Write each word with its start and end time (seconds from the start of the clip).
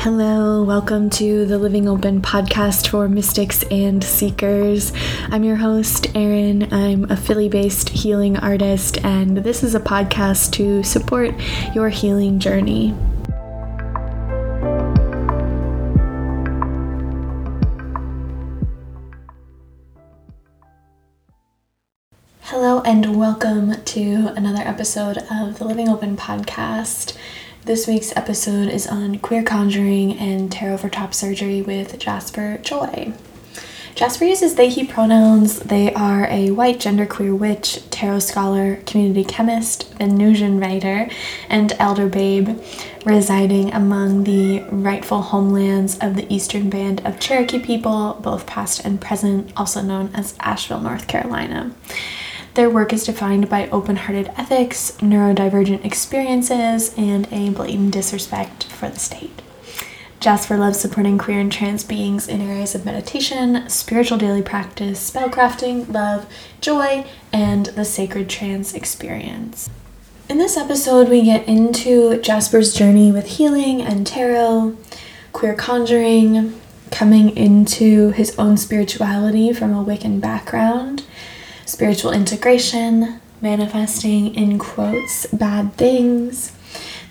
Hello, 0.00 0.62
welcome 0.62 1.10
to 1.10 1.44
the 1.44 1.58
Living 1.58 1.86
Open 1.86 2.22
podcast 2.22 2.88
for 2.88 3.06
mystics 3.06 3.64
and 3.64 4.02
seekers. 4.02 4.94
I'm 5.28 5.44
your 5.44 5.56
host, 5.56 6.06
Erin. 6.16 6.72
I'm 6.72 7.04
a 7.10 7.16
Philly 7.18 7.50
based 7.50 7.90
healing 7.90 8.38
artist, 8.38 9.04
and 9.04 9.36
this 9.36 9.62
is 9.62 9.74
a 9.74 9.78
podcast 9.78 10.52
to 10.52 10.82
support 10.84 11.34
your 11.74 11.90
healing 11.90 12.38
journey. 12.38 12.94
Hello, 22.44 22.80
and 22.86 23.18
welcome 23.18 23.84
to 23.84 24.32
another 24.34 24.62
episode 24.62 25.18
of 25.30 25.58
the 25.58 25.64
Living 25.66 25.90
Open 25.90 26.16
podcast. 26.16 27.18
This 27.62 27.86
week's 27.86 28.16
episode 28.16 28.68
is 28.68 28.86
on 28.86 29.18
queer 29.18 29.42
conjuring 29.42 30.18
and 30.18 30.50
tarot 30.50 30.78
for 30.78 30.88
top 30.88 31.12
surgery 31.12 31.60
with 31.60 31.98
Jasper 31.98 32.58
Joy. 32.62 33.12
Jasper 33.94 34.24
uses 34.24 34.54
they, 34.54 34.70
he 34.70 34.86
pronouns. 34.86 35.58
They 35.58 35.92
are 35.92 36.26
a 36.30 36.52
white 36.52 36.78
genderqueer 36.78 37.36
witch, 37.36 37.80
tarot 37.90 38.20
scholar, 38.20 38.76
community 38.86 39.24
chemist, 39.24 39.92
Venusian 39.98 40.58
writer, 40.58 41.10
and 41.50 41.74
elder 41.78 42.08
babe, 42.08 42.58
residing 43.04 43.74
among 43.74 44.24
the 44.24 44.60
rightful 44.70 45.20
homelands 45.20 45.98
of 45.98 46.16
the 46.16 46.32
eastern 46.34 46.70
band 46.70 47.06
of 47.06 47.20
Cherokee 47.20 47.58
people, 47.58 48.18
both 48.22 48.46
past 48.46 48.86
and 48.86 49.02
present, 49.02 49.52
also 49.54 49.82
known 49.82 50.10
as 50.14 50.34
Asheville, 50.40 50.80
North 50.80 51.06
Carolina. 51.06 51.74
Their 52.54 52.68
work 52.68 52.92
is 52.92 53.04
defined 53.04 53.48
by 53.48 53.68
open 53.68 53.96
hearted 53.96 54.32
ethics, 54.36 54.92
neurodivergent 54.98 55.84
experiences, 55.84 56.92
and 56.96 57.32
a 57.32 57.50
blatant 57.50 57.92
disrespect 57.92 58.64
for 58.64 58.88
the 58.88 58.98
state. 58.98 59.42
Jasper 60.18 60.58
loves 60.58 60.78
supporting 60.78 61.16
queer 61.16 61.38
and 61.38 61.50
trans 61.50 61.84
beings 61.84 62.28
in 62.28 62.42
areas 62.42 62.74
of 62.74 62.84
meditation, 62.84 63.68
spiritual 63.70 64.18
daily 64.18 64.42
practice, 64.42 65.10
spellcrafting, 65.10 65.90
love, 65.92 66.26
joy, 66.60 67.06
and 67.32 67.66
the 67.66 67.84
sacred 67.84 68.28
trans 68.28 68.74
experience. 68.74 69.70
In 70.28 70.38
this 70.38 70.56
episode, 70.56 71.08
we 71.08 71.22
get 71.22 71.48
into 71.48 72.20
Jasper's 72.20 72.74
journey 72.74 73.10
with 73.10 73.38
healing 73.38 73.80
and 73.80 74.06
tarot, 74.06 74.76
queer 75.32 75.54
conjuring, 75.54 76.60
coming 76.90 77.34
into 77.36 78.10
his 78.10 78.38
own 78.38 78.56
spirituality 78.56 79.52
from 79.52 79.72
a 79.72 79.84
Wiccan 79.84 80.20
background, 80.20 81.04
spiritual 81.70 82.10
integration, 82.10 83.20
manifesting 83.40 84.34
in 84.34 84.58
quotes 84.58 85.26
bad 85.26 85.72
things. 85.74 86.52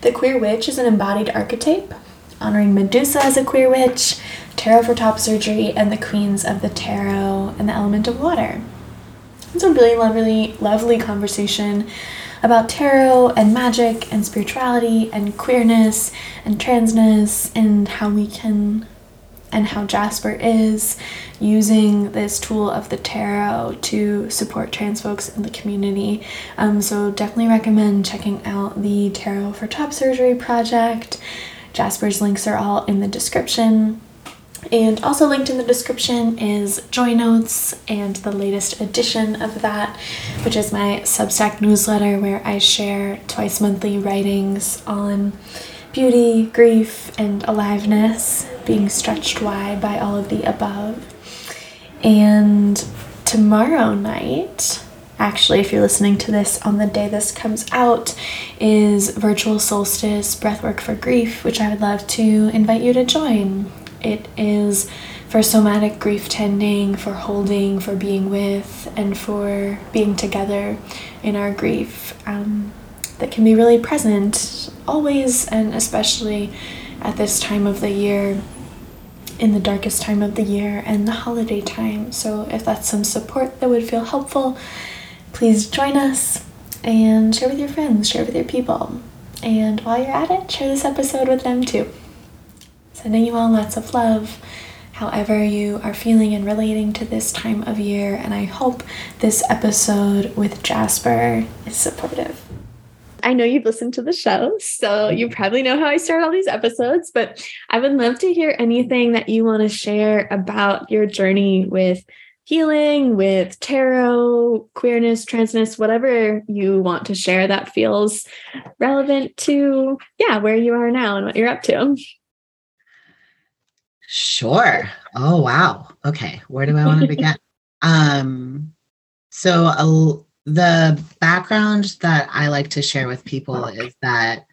The 0.02 0.12
queer 0.12 0.38
witch 0.38 0.68
is 0.68 0.76
an 0.76 0.86
embodied 0.86 1.30
archetype, 1.30 1.94
honoring 2.40 2.74
Medusa 2.74 3.24
as 3.24 3.38
a 3.38 3.44
queer 3.44 3.70
witch, 3.70 4.20
tarot 4.56 4.82
for 4.82 4.94
top 4.94 5.18
surgery, 5.18 5.72
and 5.72 5.90
the 5.90 5.96
queens 5.96 6.44
of 6.44 6.60
the 6.60 6.68
tarot 6.68 7.54
and 7.58 7.68
the 7.68 7.72
element 7.72 8.06
of 8.06 8.20
water. 8.20 8.60
It's 9.54 9.64
a 9.64 9.72
really 9.72 9.96
lovely, 9.96 10.54
lovely 10.60 10.98
conversation 10.98 11.88
about 12.42 12.68
tarot 12.68 13.30
and 13.30 13.54
magic 13.54 14.12
and 14.12 14.24
spirituality 14.24 15.10
and 15.12 15.36
queerness 15.36 16.12
and 16.44 16.58
transness 16.58 17.50
and 17.54 17.88
how 17.88 18.10
we 18.10 18.26
can 18.26 18.86
and 19.52 19.66
how 19.66 19.84
Jasper 19.84 20.32
is 20.32 20.96
using 21.40 22.12
this 22.12 22.38
tool 22.38 22.70
of 22.70 22.88
the 22.88 22.96
tarot 22.96 23.78
to 23.82 24.30
support 24.30 24.72
trans 24.72 25.00
folks 25.00 25.34
in 25.34 25.42
the 25.42 25.50
community. 25.50 26.24
Um, 26.56 26.82
so, 26.82 27.10
definitely 27.10 27.48
recommend 27.48 28.06
checking 28.06 28.44
out 28.44 28.82
the 28.82 29.10
Tarot 29.10 29.52
for 29.54 29.66
Top 29.66 29.92
Surgery 29.92 30.34
project. 30.34 31.20
Jasper's 31.72 32.20
links 32.20 32.46
are 32.46 32.56
all 32.56 32.84
in 32.84 33.00
the 33.00 33.08
description. 33.08 34.00
And 34.70 35.02
also 35.02 35.26
linked 35.26 35.48
in 35.48 35.56
the 35.56 35.64
description 35.64 36.38
is 36.38 36.82
Joy 36.90 37.14
Notes 37.14 37.74
and 37.88 38.16
the 38.16 38.32
latest 38.32 38.80
edition 38.80 39.40
of 39.40 39.62
that, 39.62 39.96
which 40.42 40.54
is 40.54 40.70
my 40.70 41.00
Substack 41.04 41.62
newsletter 41.62 42.18
where 42.18 42.46
I 42.46 42.58
share 42.58 43.20
twice 43.26 43.60
monthly 43.60 43.96
writings 43.96 44.82
on 44.86 45.32
beauty, 45.92 46.46
grief, 46.46 47.12
and 47.18 47.42
aliveness 47.44 48.48
being 48.64 48.88
stretched 48.88 49.42
wide 49.42 49.80
by 49.80 49.98
all 49.98 50.16
of 50.16 50.28
the 50.28 50.42
above. 50.48 51.14
And 52.02 52.82
tomorrow 53.24 53.94
night, 53.94 54.84
actually, 55.18 55.60
if 55.60 55.72
you're 55.72 55.82
listening 55.82 56.16
to 56.18 56.30
this 56.30 56.60
on 56.62 56.78
the 56.78 56.86
day 56.86 57.08
this 57.08 57.32
comes 57.32 57.66
out, 57.72 58.14
is 58.60 59.10
Virtual 59.10 59.58
Solstice 59.58 60.34
Breathwork 60.36 60.80
for 60.80 60.94
Grief, 60.94 61.44
which 61.44 61.60
I 61.60 61.70
would 61.70 61.80
love 61.80 62.06
to 62.08 62.22
invite 62.22 62.82
you 62.82 62.92
to 62.92 63.04
join. 63.04 63.70
It 64.00 64.28
is 64.36 64.90
for 65.28 65.42
somatic 65.42 65.98
grief 65.98 66.28
tending, 66.28 66.94
for 66.96 67.12
holding, 67.12 67.80
for 67.80 67.94
being 67.94 68.30
with, 68.30 68.92
and 68.96 69.16
for 69.16 69.78
being 69.92 70.16
together 70.16 70.78
in 71.22 71.36
our 71.36 71.52
grief. 71.52 72.14
Um, 72.26 72.72
that 73.20 73.30
can 73.30 73.44
be 73.44 73.54
really 73.54 73.78
present 73.78 74.70
always 74.88 75.46
and 75.48 75.74
especially 75.74 76.52
at 77.00 77.16
this 77.16 77.40
time 77.40 77.66
of 77.66 77.80
the 77.80 77.90
year 77.90 78.40
in 79.38 79.52
the 79.52 79.60
darkest 79.60 80.02
time 80.02 80.22
of 80.22 80.34
the 80.34 80.42
year 80.42 80.82
and 80.84 81.08
the 81.08 81.12
holiday 81.12 81.62
time. 81.62 82.12
So, 82.12 82.46
if 82.50 82.64
that's 82.64 82.88
some 82.88 83.04
support 83.04 83.60
that 83.60 83.70
would 83.70 83.88
feel 83.88 84.04
helpful, 84.04 84.58
please 85.32 85.68
join 85.68 85.96
us 85.96 86.44
and 86.84 87.34
share 87.34 87.48
with 87.48 87.58
your 87.58 87.68
friends, 87.68 88.08
share 88.08 88.24
with 88.24 88.34
your 88.34 88.44
people. 88.44 89.00
And 89.42 89.80
while 89.80 89.98
you're 89.98 90.10
at 90.10 90.30
it, 90.30 90.50
share 90.50 90.68
this 90.68 90.84
episode 90.84 91.28
with 91.28 91.42
them 91.42 91.64
too. 91.64 91.90
Sending 92.92 93.24
you 93.24 93.34
all 93.34 93.50
lots 93.50 93.78
of 93.78 93.94
love, 93.94 94.38
however 94.92 95.42
you 95.42 95.80
are 95.82 95.94
feeling 95.94 96.34
and 96.34 96.44
relating 96.44 96.92
to 96.92 97.06
this 97.06 97.32
time 97.32 97.62
of 97.62 97.78
year. 97.78 98.14
And 98.14 98.34
I 98.34 98.44
hope 98.44 98.82
this 99.20 99.42
episode 99.48 100.36
with 100.36 100.62
Jasper 100.62 101.46
is 101.66 101.76
supportive. 101.76 102.42
I 103.22 103.32
know 103.32 103.44
you've 103.44 103.64
listened 103.64 103.94
to 103.94 104.02
the 104.02 104.12
show, 104.12 104.56
so 104.58 105.08
you 105.08 105.28
probably 105.28 105.62
know 105.62 105.78
how 105.78 105.86
I 105.86 105.96
start 105.96 106.22
all 106.22 106.30
these 106.30 106.46
episodes, 106.46 107.10
but 107.12 107.46
I 107.68 107.78
would 107.78 107.92
love 107.92 108.18
to 108.20 108.32
hear 108.32 108.54
anything 108.58 109.12
that 109.12 109.28
you 109.28 109.44
want 109.44 109.62
to 109.62 109.68
share 109.68 110.28
about 110.30 110.90
your 110.90 111.06
journey 111.06 111.66
with 111.66 112.04
healing, 112.44 113.16
with 113.16 113.58
tarot, 113.60 114.68
queerness, 114.74 115.24
transness, 115.24 115.78
whatever 115.78 116.42
you 116.48 116.80
want 116.80 117.06
to 117.06 117.14
share 117.14 117.46
that 117.46 117.72
feels 117.72 118.26
relevant 118.78 119.36
to, 119.36 119.98
yeah, 120.18 120.38
where 120.38 120.56
you 120.56 120.74
are 120.74 120.90
now 120.90 121.16
and 121.16 121.26
what 121.26 121.36
you're 121.36 121.48
up 121.48 121.62
to. 121.62 121.96
Sure. 124.08 124.90
Oh, 125.14 125.40
wow. 125.40 125.88
Okay. 126.04 126.42
Where 126.48 126.66
do 126.66 126.76
I 126.76 126.86
want 126.86 127.02
to 127.02 127.06
begin? 127.06 127.34
um, 127.82 128.72
so 129.30 129.66
a 129.66 130.24
the 130.46 131.02
background 131.20 131.96
that 132.00 132.28
I 132.32 132.48
like 132.48 132.70
to 132.70 132.82
share 132.82 133.06
with 133.06 133.24
people 133.24 133.66
is 133.66 133.94
that 134.02 134.46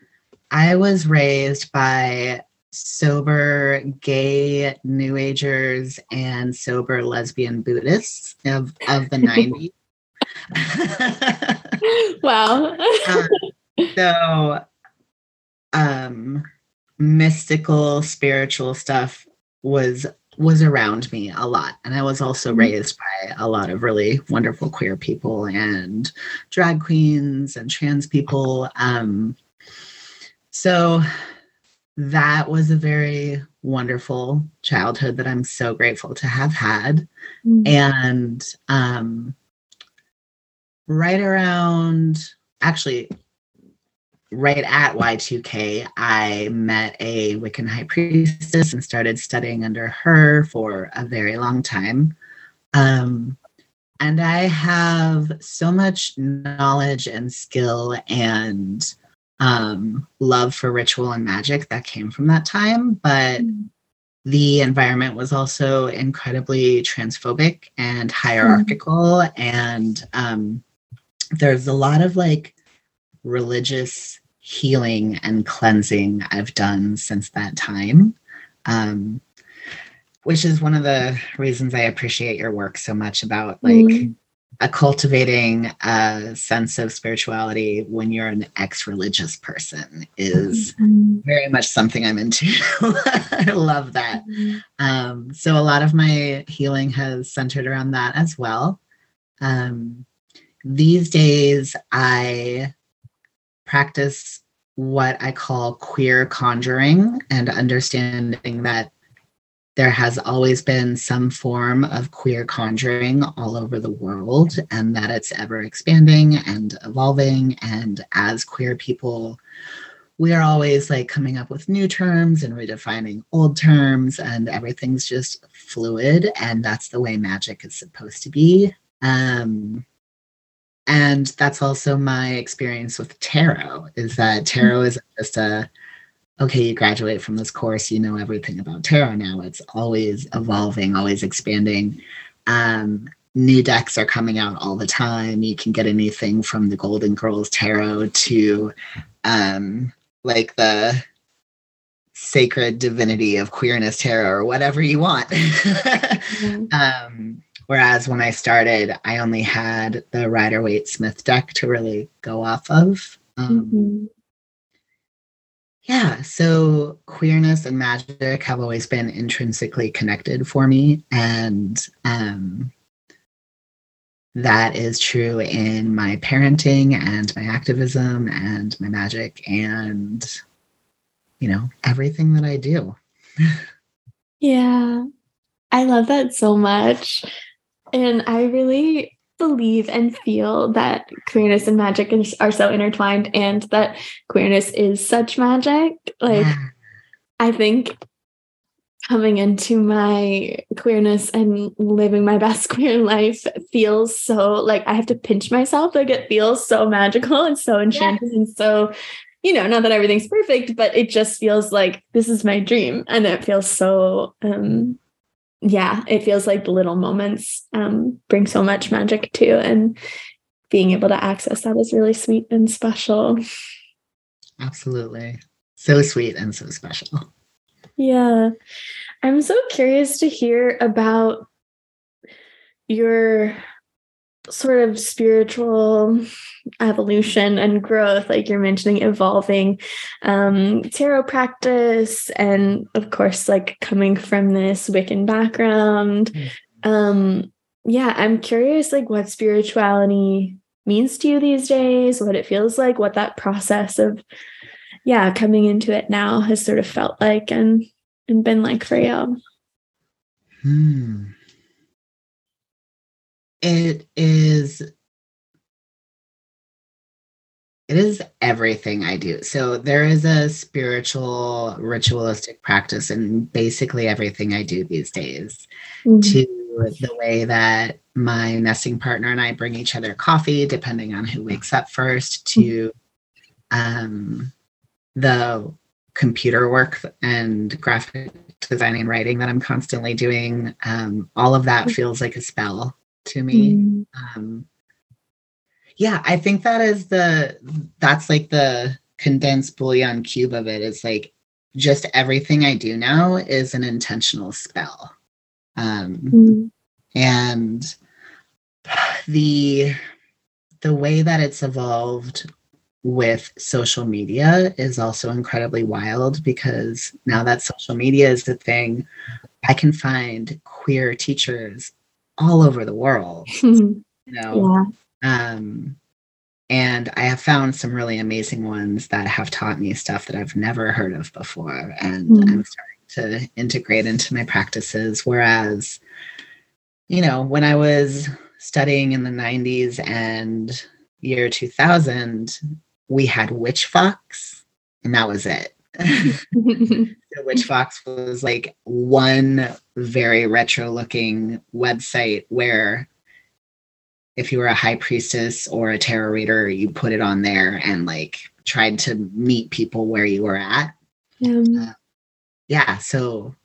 I 0.52 0.76
was 0.76 1.08
raised 1.08 1.72
by 1.72 2.42
sober 2.72 3.82
gay 4.02 4.78
new 4.84 5.18
agers 5.18 6.00
and 6.12 6.56
sober 6.56 7.04
lesbian 7.04 7.62
Buddhists 7.62 8.36
of, 8.46 8.74
of 8.88 9.10
the 9.10 9.18
90s. 9.18 9.72
wow. 12.24 12.78
um, 13.08 13.28
so 13.96 14.66
um 15.74 16.44
mystical 16.98 18.02
spiritual 18.02 18.74
stuff 18.74 19.28
was 19.62 20.06
was 20.38 20.62
around 20.62 21.12
me 21.12 21.32
a 21.36 21.46
lot. 21.46 21.76
And 21.84 21.94
I 21.94 22.04
was 22.04 22.22
also 22.22 22.52
mm-hmm. 22.52 22.60
raised 22.60 22.98
by 22.98 23.36
a 23.38 23.48
lot 23.48 23.70
of 23.70 23.84
really 23.84 24.20
wonderful 24.30 24.70
queer 24.70 24.96
people 24.96 25.46
and 25.46 26.12
drag 26.50 26.82
queens 26.82 27.56
and 27.56 27.70
trans 27.70 28.08
people. 28.08 28.70
Um, 28.76 29.36
so 30.52 31.02
that 31.98 32.50
was 32.50 32.70
a 32.70 32.76
very 32.76 33.42
wonderful 33.64 34.46
childhood 34.62 35.18
that 35.18 35.28
I'm 35.28 35.44
so 35.44 35.74
grateful 35.74 36.14
to 36.14 36.28
have 36.28 36.54
had. 36.54 37.08
Mm-hmm. 37.46 37.68
And 37.68 38.56
um, 38.68 39.36
right 40.88 41.20
around, 41.20 42.30
actually, 42.62 43.10
right 44.32 44.64
at 44.66 44.96
Y2K, 44.96 45.88
I 45.96 46.50
met 46.50 46.96
a 47.00 47.36
Wiccan 47.38 47.68
high 47.68 47.86
priestess 47.86 48.74
and 48.74 48.84
started 48.84 49.20
studying 49.20 49.64
under 49.64 49.88
her 49.88 50.44
for 50.46 50.90
a 50.94 51.06
very 51.06 51.38
long 51.38 51.64
time. 51.64 52.16
Um, 52.74 53.38
and 54.00 54.22
I 54.22 54.42
have 54.42 55.32
so 55.40 55.72
much 55.72 56.18
knowledge 56.18 57.08
and 57.08 57.32
skill 57.32 57.96
and 58.08 58.96
um, 59.40 60.08
love 60.20 60.54
for 60.54 60.72
ritual 60.72 61.14
and 61.14 61.26
magic 61.26 61.70
that 61.70 61.86
came 61.86 62.12
from 62.12 62.28
that 62.28 62.46
time. 62.46 62.94
But 62.96 63.42
mm. 63.42 63.70
the 64.26 64.62
environment 64.62 65.16
was 65.16 65.32
also 65.32 65.88
incredibly 65.88 66.84
transphobic 66.84 67.70
and 67.78 68.12
hierarchical. 68.12 69.24
Mm. 69.24 69.32
And 69.38 70.08
um, 70.14 70.64
there's 71.32 71.68
a 71.68 71.74
lot 71.74 72.02
of 72.02 72.16
like 72.16 72.54
religious 73.28 74.20
healing 74.40 75.18
and 75.24 75.46
cleansing 75.46 76.24
I've 76.32 76.54
done 76.54 76.96
since 76.98 77.30
that 77.32 77.56
time. 77.56 78.16
um, 78.66 79.22
which 80.24 80.44
is 80.44 80.62
one 80.62 80.74
of 80.74 80.84
the 80.84 81.18
reasons 81.38 81.74
I 81.74 81.80
appreciate 81.84 82.38
your 82.38 82.52
work 82.52 82.78
so 82.78 82.94
much 82.94 83.24
about 83.24 83.64
like 83.64 83.74
Mm. 83.86 84.16
a 84.60 84.68
cultivating 84.68 85.72
a 85.82 86.36
sense 86.36 86.78
of 86.80 86.92
spirituality 86.92 87.84
when 87.88 88.12
you're 88.12 88.28
an 88.28 88.46
ex-religious 88.58 89.38
person 89.38 90.06
is 90.18 90.76
Mhm. 90.82 91.24
very 91.24 91.48
much 91.48 91.68
something 91.68 92.06
I'm 92.06 92.18
into. 92.18 92.46
I 92.82 93.52
love 93.56 93.94
that. 93.94 94.24
Um, 94.80 95.34
so 95.34 95.56
a 95.56 95.64
lot 95.64 95.82
of 95.82 95.94
my 95.94 96.44
healing 96.50 96.90
has 96.90 97.32
centered 97.32 97.66
around 97.66 97.92
that 97.92 98.16
as 98.18 98.38
well. 98.38 98.82
Um, 99.40 100.06
these 100.66 101.10
days, 101.10 101.74
I 101.94 102.74
practice 103.68 104.42
what 104.76 105.18
I 105.22 105.32
call 105.32 105.76
queer 105.76 106.26
conjuring 106.26 107.22
and 107.30 107.50
understanding 107.50 108.64
that 108.64 108.92
there 109.76 109.90
has 109.92 110.18
always 110.18 110.64
been 110.64 110.98
some 110.98 111.30
form 111.30 111.84
of 111.84 112.10
queer 112.10 112.46
conjuring 112.46 113.24
all 113.24 113.56
over 113.56 113.80
the 113.80 113.92
world 113.92 114.56
and 114.72 114.96
that 114.96 115.12
it's 115.12 115.32
ever 115.32 115.62
expanding 115.62 116.38
and 116.48 116.76
evolving. 116.84 117.56
And 117.62 118.04
as 118.14 118.44
queer 118.44 118.76
people, 118.76 119.40
we 120.18 120.34
are 120.34 120.42
always 120.42 120.90
like 120.90 121.08
coming 121.08 121.38
up 121.38 121.52
with 121.52 121.70
new 121.70 121.88
terms 121.88 122.42
and 122.42 122.56
redefining 122.56 123.22
old 123.32 123.56
terms, 123.56 124.20
and 124.20 124.50
everything's 124.50 125.06
just 125.06 125.46
fluid. 125.54 126.32
And 126.42 126.66
that's 126.66 126.88
the 126.88 127.00
way 127.00 127.18
magic 127.18 127.64
is 127.64 127.76
supposed 127.76 128.24
to 128.24 128.30
be. 128.30 128.74
Um, 129.04 129.86
and 130.88 131.28
that's 131.38 131.62
also 131.62 131.98
my 131.98 132.30
experience 132.34 132.98
with 132.98 133.20
tarot 133.20 133.88
is 133.96 134.16
that 134.16 134.46
tarot 134.46 134.82
is 134.82 135.00
just 135.18 135.38
a 135.38 135.70
okay 136.40 136.62
you 136.62 136.74
graduate 136.76 137.22
from 137.22 137.36
this 137.36 137.52
course 137.52 137.92
you 137.92 138.00
know 138.00 138.18
everything 138.18 138.60
about 138.60 138.84
tarot 138.84 139.16
now 139.16 139.42
it's 139.42 139.62
always 139.74 140.28
evolving 140.34 140.96
always 140.96 141.24
expanding. 141.24 142.02
Um, 142.48 143.10
new 143.36 143.62
decks 143.62 143.98
are 143.98 144.06
coming 144.06 144.40
out 144.40 144.58
all 144.62 144.76
the 144.76 144.88
time. 144.88 145.44
You 145.44 145.56
can 145.56 145.72
get 145.72 145.86
anything 145.86 146.42
from 146.42 146.70
the 146.70 146.76
golden 146.76 147.14
girls 147.14 147.50
tarot 147.50 148.08
to 148.08 148.74
um, 149.24 149.94
like 150.24 150.56
the 150.56 151.04
sacred 152.14 152.80
divinity 152.80 153.38
of 153.38 153.52
queerness 153.52 153.98
tarot 154.00 154.28
or 154.28 154.44
whatever 154.44 154.82
you 154.82 155.00
want. 155.00 155.28
Yeah. 155.32 156.20
um, 157.08 157.44
whereas 157.68 158.08
when 158.08 158.22
I 158.22 158.32
started, 158.32 158.98
I 159.06 159.20
only 159.20 159.42
had 159.42 160.04
the 160.12 160.30
Rider 160.30 160.62
Waite 160.62 160.88
Smith 160.88 161.24
deck 161.24 161.54
to 161.54 161.68
really 161.68 162.10
go 162.22 162.44
off 162.44 162.70
of. 162.72 163.18
Um, 163.38 163.66
Mhm. 163.72 164.10
Yeah, 165.84 166.22
so 166.22 167.00
queerness 167.06 167.66
and 167.66 167.78
magic 167.80 168.44
have 168.44 168.60
always 168.60 168.86
been 168.86 169.10
intrinsically 169.10 169.90
connected 169.90 170.46
for 170.46 170.68
me. 170.68 171.02
And 171.12 171.80
um, 172.04 172.74
that 174.36 174.76
is 174.76 175.00
true 175.00 175.40
in 175.40 175.96
my 175.96 176.18
parenting 176.18 176.94
and 176.94 177.34
my 177.38 177.44
activism 177.44 178.28
and 178.28 178.78
my 178.82 178.90
magic 178.90 179.48
and, 179.50 180.42
you 181.40 181.48
know, 181.48 181.70
everything 181.86 182.34
that 182.34 182.44
I 182.44 182.58
do. 182.58 182.96
Yeah. 184.40 185.06
I 185.72 185.84
love 185.86 186.08
that 186.08 186.34
so 186.34 186.56
much. 186.56 187.26
And 187.94 188.24
I 188.28 188.46
really 188.46 189.18
believe 189.38 189.90
and 189.90 190.18
feel 190.20 190.72
that 190.74 191.10
queerness 191.28 191.68
and 191.68 191.78
magic 191.78 192.12
is, 192.12 192.36
are 192.40 192.52
so 192.52 192.70
intertwined 192.72 193.36
and 193.36 193.64
that 193.64 193.98
queerness 194.30 194.72
is 194.72 195.08
such 195.08 195.38
magic. 195.38 195.94
Like, 196.20 196.48
I 197.40 197.52
think 197.52 197.98
coming 199.08 199.38
into 199.38 199.80
my 199.80 200.58
queerness 200.76 201.30
and 201.30 201.72
living 201.78 202.26
my 202.26 202.38
best 202.38 202.70
queer 202.70 202.98
life 202.98 203.46
feels 203.72 204.20
so 204.20 204.54
like 204.54 204.84
I 204.86 204.94
have 204.94 205.06
to 205.08 205.16
pinch 205.16 205.52
myself. 205.52 205.96
Like, 205.96 206.10
it 206.10 206.28
feels 206.28 206.68
so 206.68 206.90
magical 206.90 207.44
and 207.44 207.58
so 207.58 207.80
enchanting 207.80 208.32
and 208.34 208.50
so. 208.50 208.94
You 209.44 209.54
know, 209.54 209.68
not 209.68 209.84
that 209.84 209.92
everything's 209.92 210.28
perfect, 210.28 210.76
but 210.76 210.98
it 210.98 211.10
just 211.10 211.40
feels 211.40 211.72
like 211.72 212.04
this 212.12 212.28
is 212.28 212.44
my 212.44 212.60
dream. 212.60 213.06
And 213.08 213.26
it 213.26 213.46
feels 213.46 213.70
so 213.70 214.34
um 214.42 214.98
yeah, 215.62 216.04
it 216.08 216.24
feels 216.24 216.46
like 216.46 216.66
the 216.66 216.72
little 216.72 216.96
moments 216.96 217.66
um, 217.74 218.20
bring 218.30 218.46
so 218.48 218.64
much 218.64 218.92
magic 218.92 219.32
too. 219.34 219.60
And 219.62 219.98
being 220.70 220.92
able 220.92 221.10
to 221.10 221.24
access 221.24 221.62
that 221.62 221.78
is 221.78 221.94
really 221.94 222.14
sweet 222.14 222.46
and 222.52 222.70
special. 222.70 223.38
Absolutely. 224.60 225.40
So 225.76 226.02
sweet 226.02 226.36
and 226.36 226.54
so 226.54 226.68
special. 226.68 227.34
Yeah. 227.96 228.52
I'm 229.24 229.42
so 229.42 229.56
curious 229.70 230.20
to 230.20 230.30
hear 230.30 230.78
about 230.82 231.48
your 232.88 233.56
sort 234.50 234.88
of 234.88 235.00
spiritual 235.00 236.20
evolution 236.82 237.58
and 237.58 237.82
growth 237.82 238.30
like 238.30 238.50
you're 238.50 238.60
mentioning 238.60 239.02
evolving 239.02 239.80
um 240.24 240.82
tarot 240.84 241.24
practice 241.24 242.30
and 242.32 242.86
of 242.94 243.10
course 243.10 243.48
like 243.48 243.78
coming 243.80 244.16
from 244.16 244.50
this 244.50 244.90
wiccan 244.90 245.26
background 245.26 246.32
Mm. 246.34 246.50
um 246.84 247.52
yeah 247.86 248.14
i'm 248.18 248.40
curious 248.40 248.92
like 248.92 249.10
what 249.10 249.30
spirituality 249.30 250.58
means 250.86 251.18
to 251.20 251.28
you 251.30 251.40
these 251.40 251.68
days 251.68 252.22
what 252.22 252.36
it 252.36 252.46
feels 252.46 252.78
like 252.78 253.00
what 253.00 253.14
that 253.14 253.38
process 253.38 253.98
of 253.98 254.22
yeah 255.06 255.34
coming 255.34 255.66
into 255.66 255.92
it 255.96 256.10
now 256.10 256.42
has 256.42 256.64
sort 256.64 256.80
of 256.80 256.88
felt 256.88 257.20
like 257.22 257.50
and 257.52 257.84
and 258.28 258.44
been 258.44 258.62
like 258.62 258.84
for 258.84 258.98
you 258.98 259.38
Hmm. 260.64 261.28
It 263.62 264.08
is 264.16 264.82
it 267.88 267.98
is 267.98 268.22
everything 268.42 269.06
I 269.06 269.16
do. 269.16 269.42
So 269.44 269.78
there 269.78 270.04
is 270.04 270.26
a 270.26 270.50
spiritual 270.50 271.78
ritualistic 271.80 272.62
practice 272.62 273.10
in 273.10 273.46
basically 273.46 274.08
everything 274.10 274.54
I 274.54 274.64
do 274.64 274.84
these 274.84 275.10
days. 275.10 275.68
To 276.04 276.46
the 276.78 277.16
way 277.18 277.46
that 277.46 278.00
my 278.14 278.58
nesting 278.58 279.00
partner 279.00 279.32
and 279.32 279.40
I 279.40 279.54
bring 279.54 279.74
each 279.74 279.96
other 279.96 280.14
coffee, 280.14 280.66
depending 280.66 281.16
on 281.16 281.26
who 281.26 281.44
wakes 281.44 281.72
up 281.72 281.90
first, 281.90 282.46
to 282.54 282.92
um, 283.72 284.52
the 285.16 285.74
computer 286.14 286.70
work 286.70 287.00
and 287.22 287.80
graphic 287.80 288.32
designing 288.60 289.02
and 289.02 289.10
writing 289.10 289.40
that 289.40 289.50
I'm 289.50 289.62
constantly 289.62 290.14
doing. 290.14 290.76
Um, 290.84 291.30
all 291.36 291.56
of 291.56 291.64
that 291.66 291.90
feels 291.90 292.20
like 292.20 292.36
a 292.36 292.42
spell 292.42 292.98
to 293.28 293.44
me. 293.44 293.74
Mm. 293.74 294.06
Um, 294.36 294.66
yeah, 295.98 296.22
I 296.26 296.38
think 296.38 296.64
that 296.64 296.82
is 296.82 297.08
the 297.08 297.58
that's 298.00 298.30
like 298.30 298.50
the 298.50 298.98
condensed 299.18 299.78
bouillon 299.78 300.24
cube 300.24 300.54
of 300.54 300.68
it. 300.68 300.82
it. 300.82 300.86
Is 300.86 301.04
like 301.04 301.34
just 301.76 302.06
everything 302.14 302.66
I 302.66 302.76
do 302.76 302.98
now 302.98 303.36
is 303.36 303.74
an 303.74 303.84
intentional 303.84 304.52
spell. 304.52 305.12
Um, 305.76 306.18
Mm. 306.18 306.72
and 307.16 307.96
the 309.28 309.94
the 310.82 310.94
way 310.94 311.22
that 311.22 311.40
it's 311.40 311.64
evolved 311.64 312.52
with 313.04 313.52
social 313.58 314.06
media 314.06 314.74
is 314.78 315.00
also 315.00 315.32
incredibly 315.32 315.84
wild 315.84 316.44
because 316.44 317.16
now 317.26 317.44
that 317.44 317.62
social 317.62 317.96
media 317.96 318.30
is 318.30 318.44
the 318.44 318.56
thing 318.56 319.08
i 319.68 319.74
can 319.74 319.92
find 319.94 320.60
queer 320.66 321.16
teachers 321.16 321.92
all 322.38 322.62
over 322.62 322.86
the 322.86 322.94
world 322.94 323.48
you 323.64 324.04
know 324.28 324.86
yeah. 325.24 325.38
um 325.46 325.96
and 326.70 327.10
i 327.16 327.22
have 327.22 327.40
found 327.42 327.76
some 327.76 327.94
really 327.94 328.20
amazing 328.20 328.66
ones 328.66 329.08
that 329.08 329.28
have 329.28 329.50
taught 329.50 329.80
me 329.80 329.94
stuff 329.94 330.26
that 330.26 330.36
i've 330.36 330.56
never 330.56 330.92
heard 330.92 331.14
of 331.14 331.32
before 331.34 331.96
and 332.02 332.28
Mm. 332.30 332.52
i'm 332.52 332.64
starting 332.66 332.98
to 333.10 333.50
integrate 333.56 334.06
into 334.06 334.34
my 334.34 334.44
practices 334.46 335.26
whereas 335.26 336.00
you 337.08 337.22
know 337.22 337.42
when 337.42 337.64
i 337.64 337.76
was 337.76 338.28
studying 338.60 339.14
in 339.14 339.24
the 339.24 339.30
90s 339.30 340.00
and 340.06 340.86
year 341.22 341.50
2000 341.50 342.60
we 343.08 343.26
had 343.26 343.50
WitchVox 343.50 344.64
and 345.04 345.16
that 345.16 345.28
was 345.28 345.46
it 345.46 345.74
WitchVox 347.44 348.06
was 348.28 348.44
like 348.44 348.76
one 348.84 349.68
very 349.96 350.48
retro 350.48 350.90
looking 350.90 351.62
website 351.74 352.46
where 352.50 353.08
if 354.36 354.52
you 354.52 354.60
were 354.60 354.68
a 354.68 354.74
high 354.74 354.96
priestess 354.96 355.68
or 355.68 355.90
a 355.90 355.98
tarot 355.98 356.32
reader 356.32 356.70
you 356.70 356.90
put 356.90 357.12
it 357.12 357.22
on 357.22 357.42
there 357.42 357.82
and 357.84 358.06
like 358.06 358.40
tried 358.66 359.00
to 359.00 359.16
meet 359.34 359.72
people 359.72 360.08
where 360.08 360.26
you 360.26 360.44
were 360.44 360.58
at. 360.58 360.94
Um, 361.46 361.96
yeah 362.68 362.98
so 362.98 363.56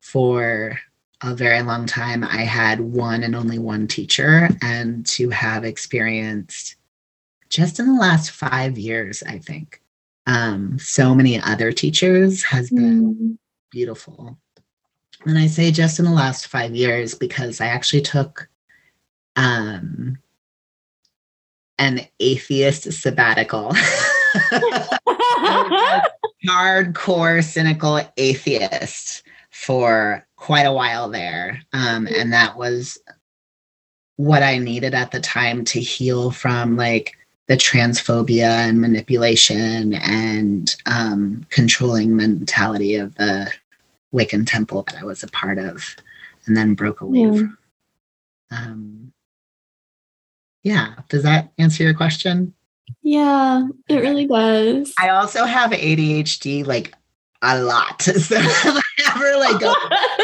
for 0.00 0.78
a 1.22 1.34
very 1.34 1.62
long 1.62 1.86
time 1.86 2.24
i 2.24 2.42
had 2.42 2.80
one 2.80 3.22
and 3.22 3.34
only 3.34 3.58
one 3.58 3.86
teacher 3.86 4.48
and 4.62 5.06
to 5.06 5.30
have 5.30 5.64
experienced 5.64 6.76
just 7.48 7.78
in 7.78 7.86
the 7.86 8.00
last 8.00 8.30
five 8.30 8.78
years 8.78 9.22
i 9.26 9.38
think 9.38 9.81
um, 10.26 10.78
so 10.78 11.14
many 11.14 11.40
other 11.40 11.72
teachers 11.72 12.42
has 12.44 12.70
been 12.70 13.14
mm, 13.14 13.38
beautiful. 13.70 14.38
And 15.24 15.38
I 15.38 15.46
say 15.46 15.70
just 15.70 15.98
in 15.98 16.04
the 16.04 16.12
last 16.12 16.48
five 16.48 16.74
years 16.74 17.14
because 17.14 17.60
I 17.60 17.66
actually 17.66 18.02
took 18.02 18.48
um, 19.36 20.18
an 21.78 22.00
atheist 22.20 22.92
sabbatical. 22.92 23.72
hardcore 26.46 27.42
cynical 27.42 28.00
atheist 28.16 29.22
for 29.50 30.26
quite 30.36 30.64
a 30.64 30.72
while 30.72 31.08
there. 31.08 31.62
Um, 31.72 32.06
and 32.06 32.32
that 32.32 32.56
was 32.56 32.98
what 34.16 34.42
I 34.42 34.58
needed 34.58 34.94
at 34.94 35.10
the 35.10 35.20
time 35.20 35.64
to 35.66 35.80
heal 35.80 36.30
from 36.30 36.76
like 36.76 37.16
the 37.48 37.56
transphobia 37.56 38.48
and 38.48 38.80
manipulation 38.80 39.94
and 39.94 40.76
um, 40.86 41.44
controlling 41.50 42.16
mentality 42.16 42.94
of 42.94 43.14
the 43.16 43.50
Wiccan 44.14 44.46
temple 44.46 44.84
that 44.84 45.00
I 45.00 45.04
was 45.04 45.22
a 45.22 45.28
part 45.28 45.58
of 45.58 45.96
and 46.46 46.56
then 46.56 46.74
broke 46.74 47.00
away 47.00 47.20
yeah. 47.20 47.32
from. 47.32 47.58
Um, 48.50 49.12
yeah, 50.62 50.94
does 51.08 51.22
that 51.24 51.52
answer 51.58 51.82
your 51.82 51.94
question? 51.94 52.54
Yeah, 53.02 53.66
it 53.88 53.96
really 53.96 54.26
does. 54.26 54.92
I 54.98 55.08
also 55.08 55.44
have 55.44 55.70
ADHD 55.70 56.66
like 56.66 56.94
a 57.42 57.60
lot. 57.60 58.06
So 58.22 58.36
ever 59.14 59.36
like 59.36 59.60
go 59.60 59.74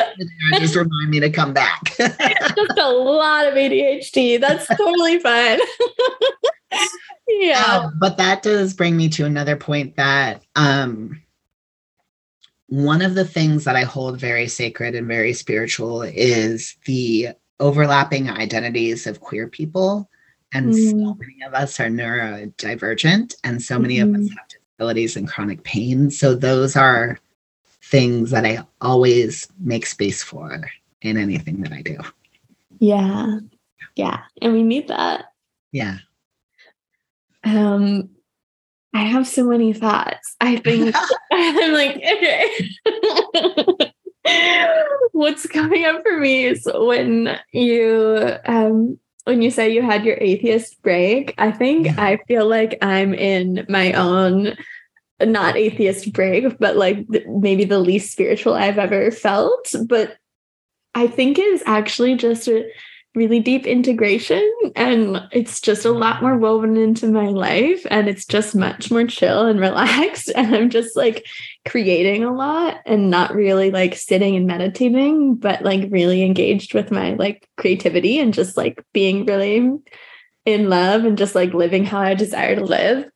just 0.58 0.76
remind 0.76 1.10
me 1.10 1.20
to 1.20 1.30
come 1.30 1.52
back. 1.52 1.84
just 1.98 2.78
a 2.78 2.90
lot 2.90 3.46
of 3.46 3.54
ADHD. 3.54 4.40
That's 4.40 4.66
totally 4.68 5.18
fine. 5.18 5.58
Yeah. 7.28 7.64
Uh, 7.66 7.90
but 7.98 8.16
that 8.16 8.42
does 8.42 8.74
bring 8.74 8.96
me 8.96 9.08
to 9.10 9.24
another 9.24 9.56
point 9.56 9.96
that 9.96 10.42
um 10.56 11.22
one 12.68 13.00
of 13.00 13.14
the 13.14 13.24
things 13.24 13.64
that 13.64 13.76
I 13.76 13.84
hold 13.84 14.20
very 14.20 14.46
sacred 14.46 14.94
and 14.94 15.06
very 15.06 15.32
spiritual 15.32 16.02
is 16.02 16.76
the 16.84 17.28
overlapping 17.60 18.28
identities 18.28 19.06
of 19.06 19.20
queer 19.20 19.48
people 19.48 20.08
and 20.52 20.72
mm. 20.72 20.90
so 20.90 21.14
many 21.14 21.42
of 21.46 21.54
us 21.54 21.78
are 21.78 21.88
neurodivergent, 21.88 23.36
and 23.44 23.62
so 23.62 23.78
many 23.78 23.98
mm-hmm. 23.98 24.14
of 24.14 24.20
us 24.20 24.26
mm-hmm. 24.26 24.36
have 24.36 24.48
disabilities 24.48 25.16
and 25.16 25.28
chronic 25.28 25.62
pain. 25.62 26.10
So, 26.10 26.34
those 26.34 26.76
are 26.76 27.18
things 27.82 28.30
that 28.30 28.44
I 28.44 28.64
always 28.80 29.48
make 29.60 29.86
space 29.86 30.22
for 30.22 30.70
in 31.02 31.16
anything 31.16 31.60
that 31.62 31.72
I 31.72 31.82
do. 31.82 31.98
Yeah. 32.78 33.40
Yeah. 33.96 34.20
And 34.40 34.52
we 34.52 34.62
need 34.62 34.88
that. 34.88 35.32
Yeah. 35.72 35.98
Um, 37.44 38.10
I 38.94 39.02
have 39.02 39.26
so 39.26 39.44
many 39.44 39.72
thoughts. 39.72 40.36
I 40.40 40.56
think 40.56 40.94
I'm 41.32 41.72
like, 41.72 41.96
okay. 41.96 42.70
What's 45.12 45.46
coming 45.46 45.84
up 45.84 46.02
for 46.02 46.18
me 46.18 46.44
is 46.44 46.68
when 46.74 47.38
you 47.52 48.36
um 48.46 48.98
when 49.24 49.42
you 49.42 49.50
say 49.50 49.72
you 49.72 49.82
had 49.82 50.04
your 50.04 50.16
atheist 50.20 50.80
break, 50.82 51.34
I 51.38 51.52
think 51.52 51.86
yeah. 51.86 51.94
I 51.98 52.18
feel 52.28 52.46
like 52.46 52.78
I'm 52.82 53.14
in 53.14 53.66
my 53.68 53.92
own 53.92 54.56
not 55.20 55.56
atheist 55.56 56.12
break, 56.12 56.58
but 56.58 56.76
like 56.76 57.06
maybe 57.26 57.64
the 57.64 57.80
least 57.80 58.12
spiritual 58.12 58.54
I've 58.54 58.78
ever 58.78 59.10
felt. 59.10 59.74
But 59.86 60.16
I 60.94 61.06
think 61.06 61.38
is 61.38 61.62
actually 61.66 62.16
just 62.16 62.48
a 62.48 62.68
really 63.14 63.40
deep 63.40 63.66
integration 63.66 64.48
and 64.76 65.20
it's 65.32 65.60
just 65.60 65.84
a 65.84 65.90
lot 65.90 66.22
more 66.22 66.36
woven 66.36 66.76
into 66.76 67.08
my 67.08 67.26
life 67.26 67.86
and 67.90 68.08
it's 68.08 68.26
just 68.26 68.54
much 68.54 68.90
more 68.90 69.06
chill 69.06 69.46
and 69.46 69.58
relaxed 69.68 70.30
and 70.36 70.54
i'm 70.54 70.70
just 70.70 70.96
like 70.96 71.26
creating 71.66 72.22
a 72.22 72.32
lot 72.32 72.78
and 72.86 73.10
not 73.10 73.34
really 73.34 73.70
like 73.70 73.96
sitting 73.96 74.36
and 74.36 74.46
meditating 74.46 75.34
but 75.34 75.62
like 75.62 75.88
really 75.90 76.22
engaged 76.22 76.74
with 76.74 76.90
my 76.90 77.14
like 77.14 77.48
creativity 77.56 78.18
and 78.18 78.34
just 78.34 78.56
like 78.56 78.84
being 78.92 79.24
really 79.24 79.70
in 80.44 80.68
love 80.68 81.04
and 81.04 81.18
just 81.18 81.34
like 81.34 81.52
living 81.54 81.84
how 81.84 81.98
i 81.98 82.14
desire 82.14 82.54
to 82.54 82.64
live 82.64 83.08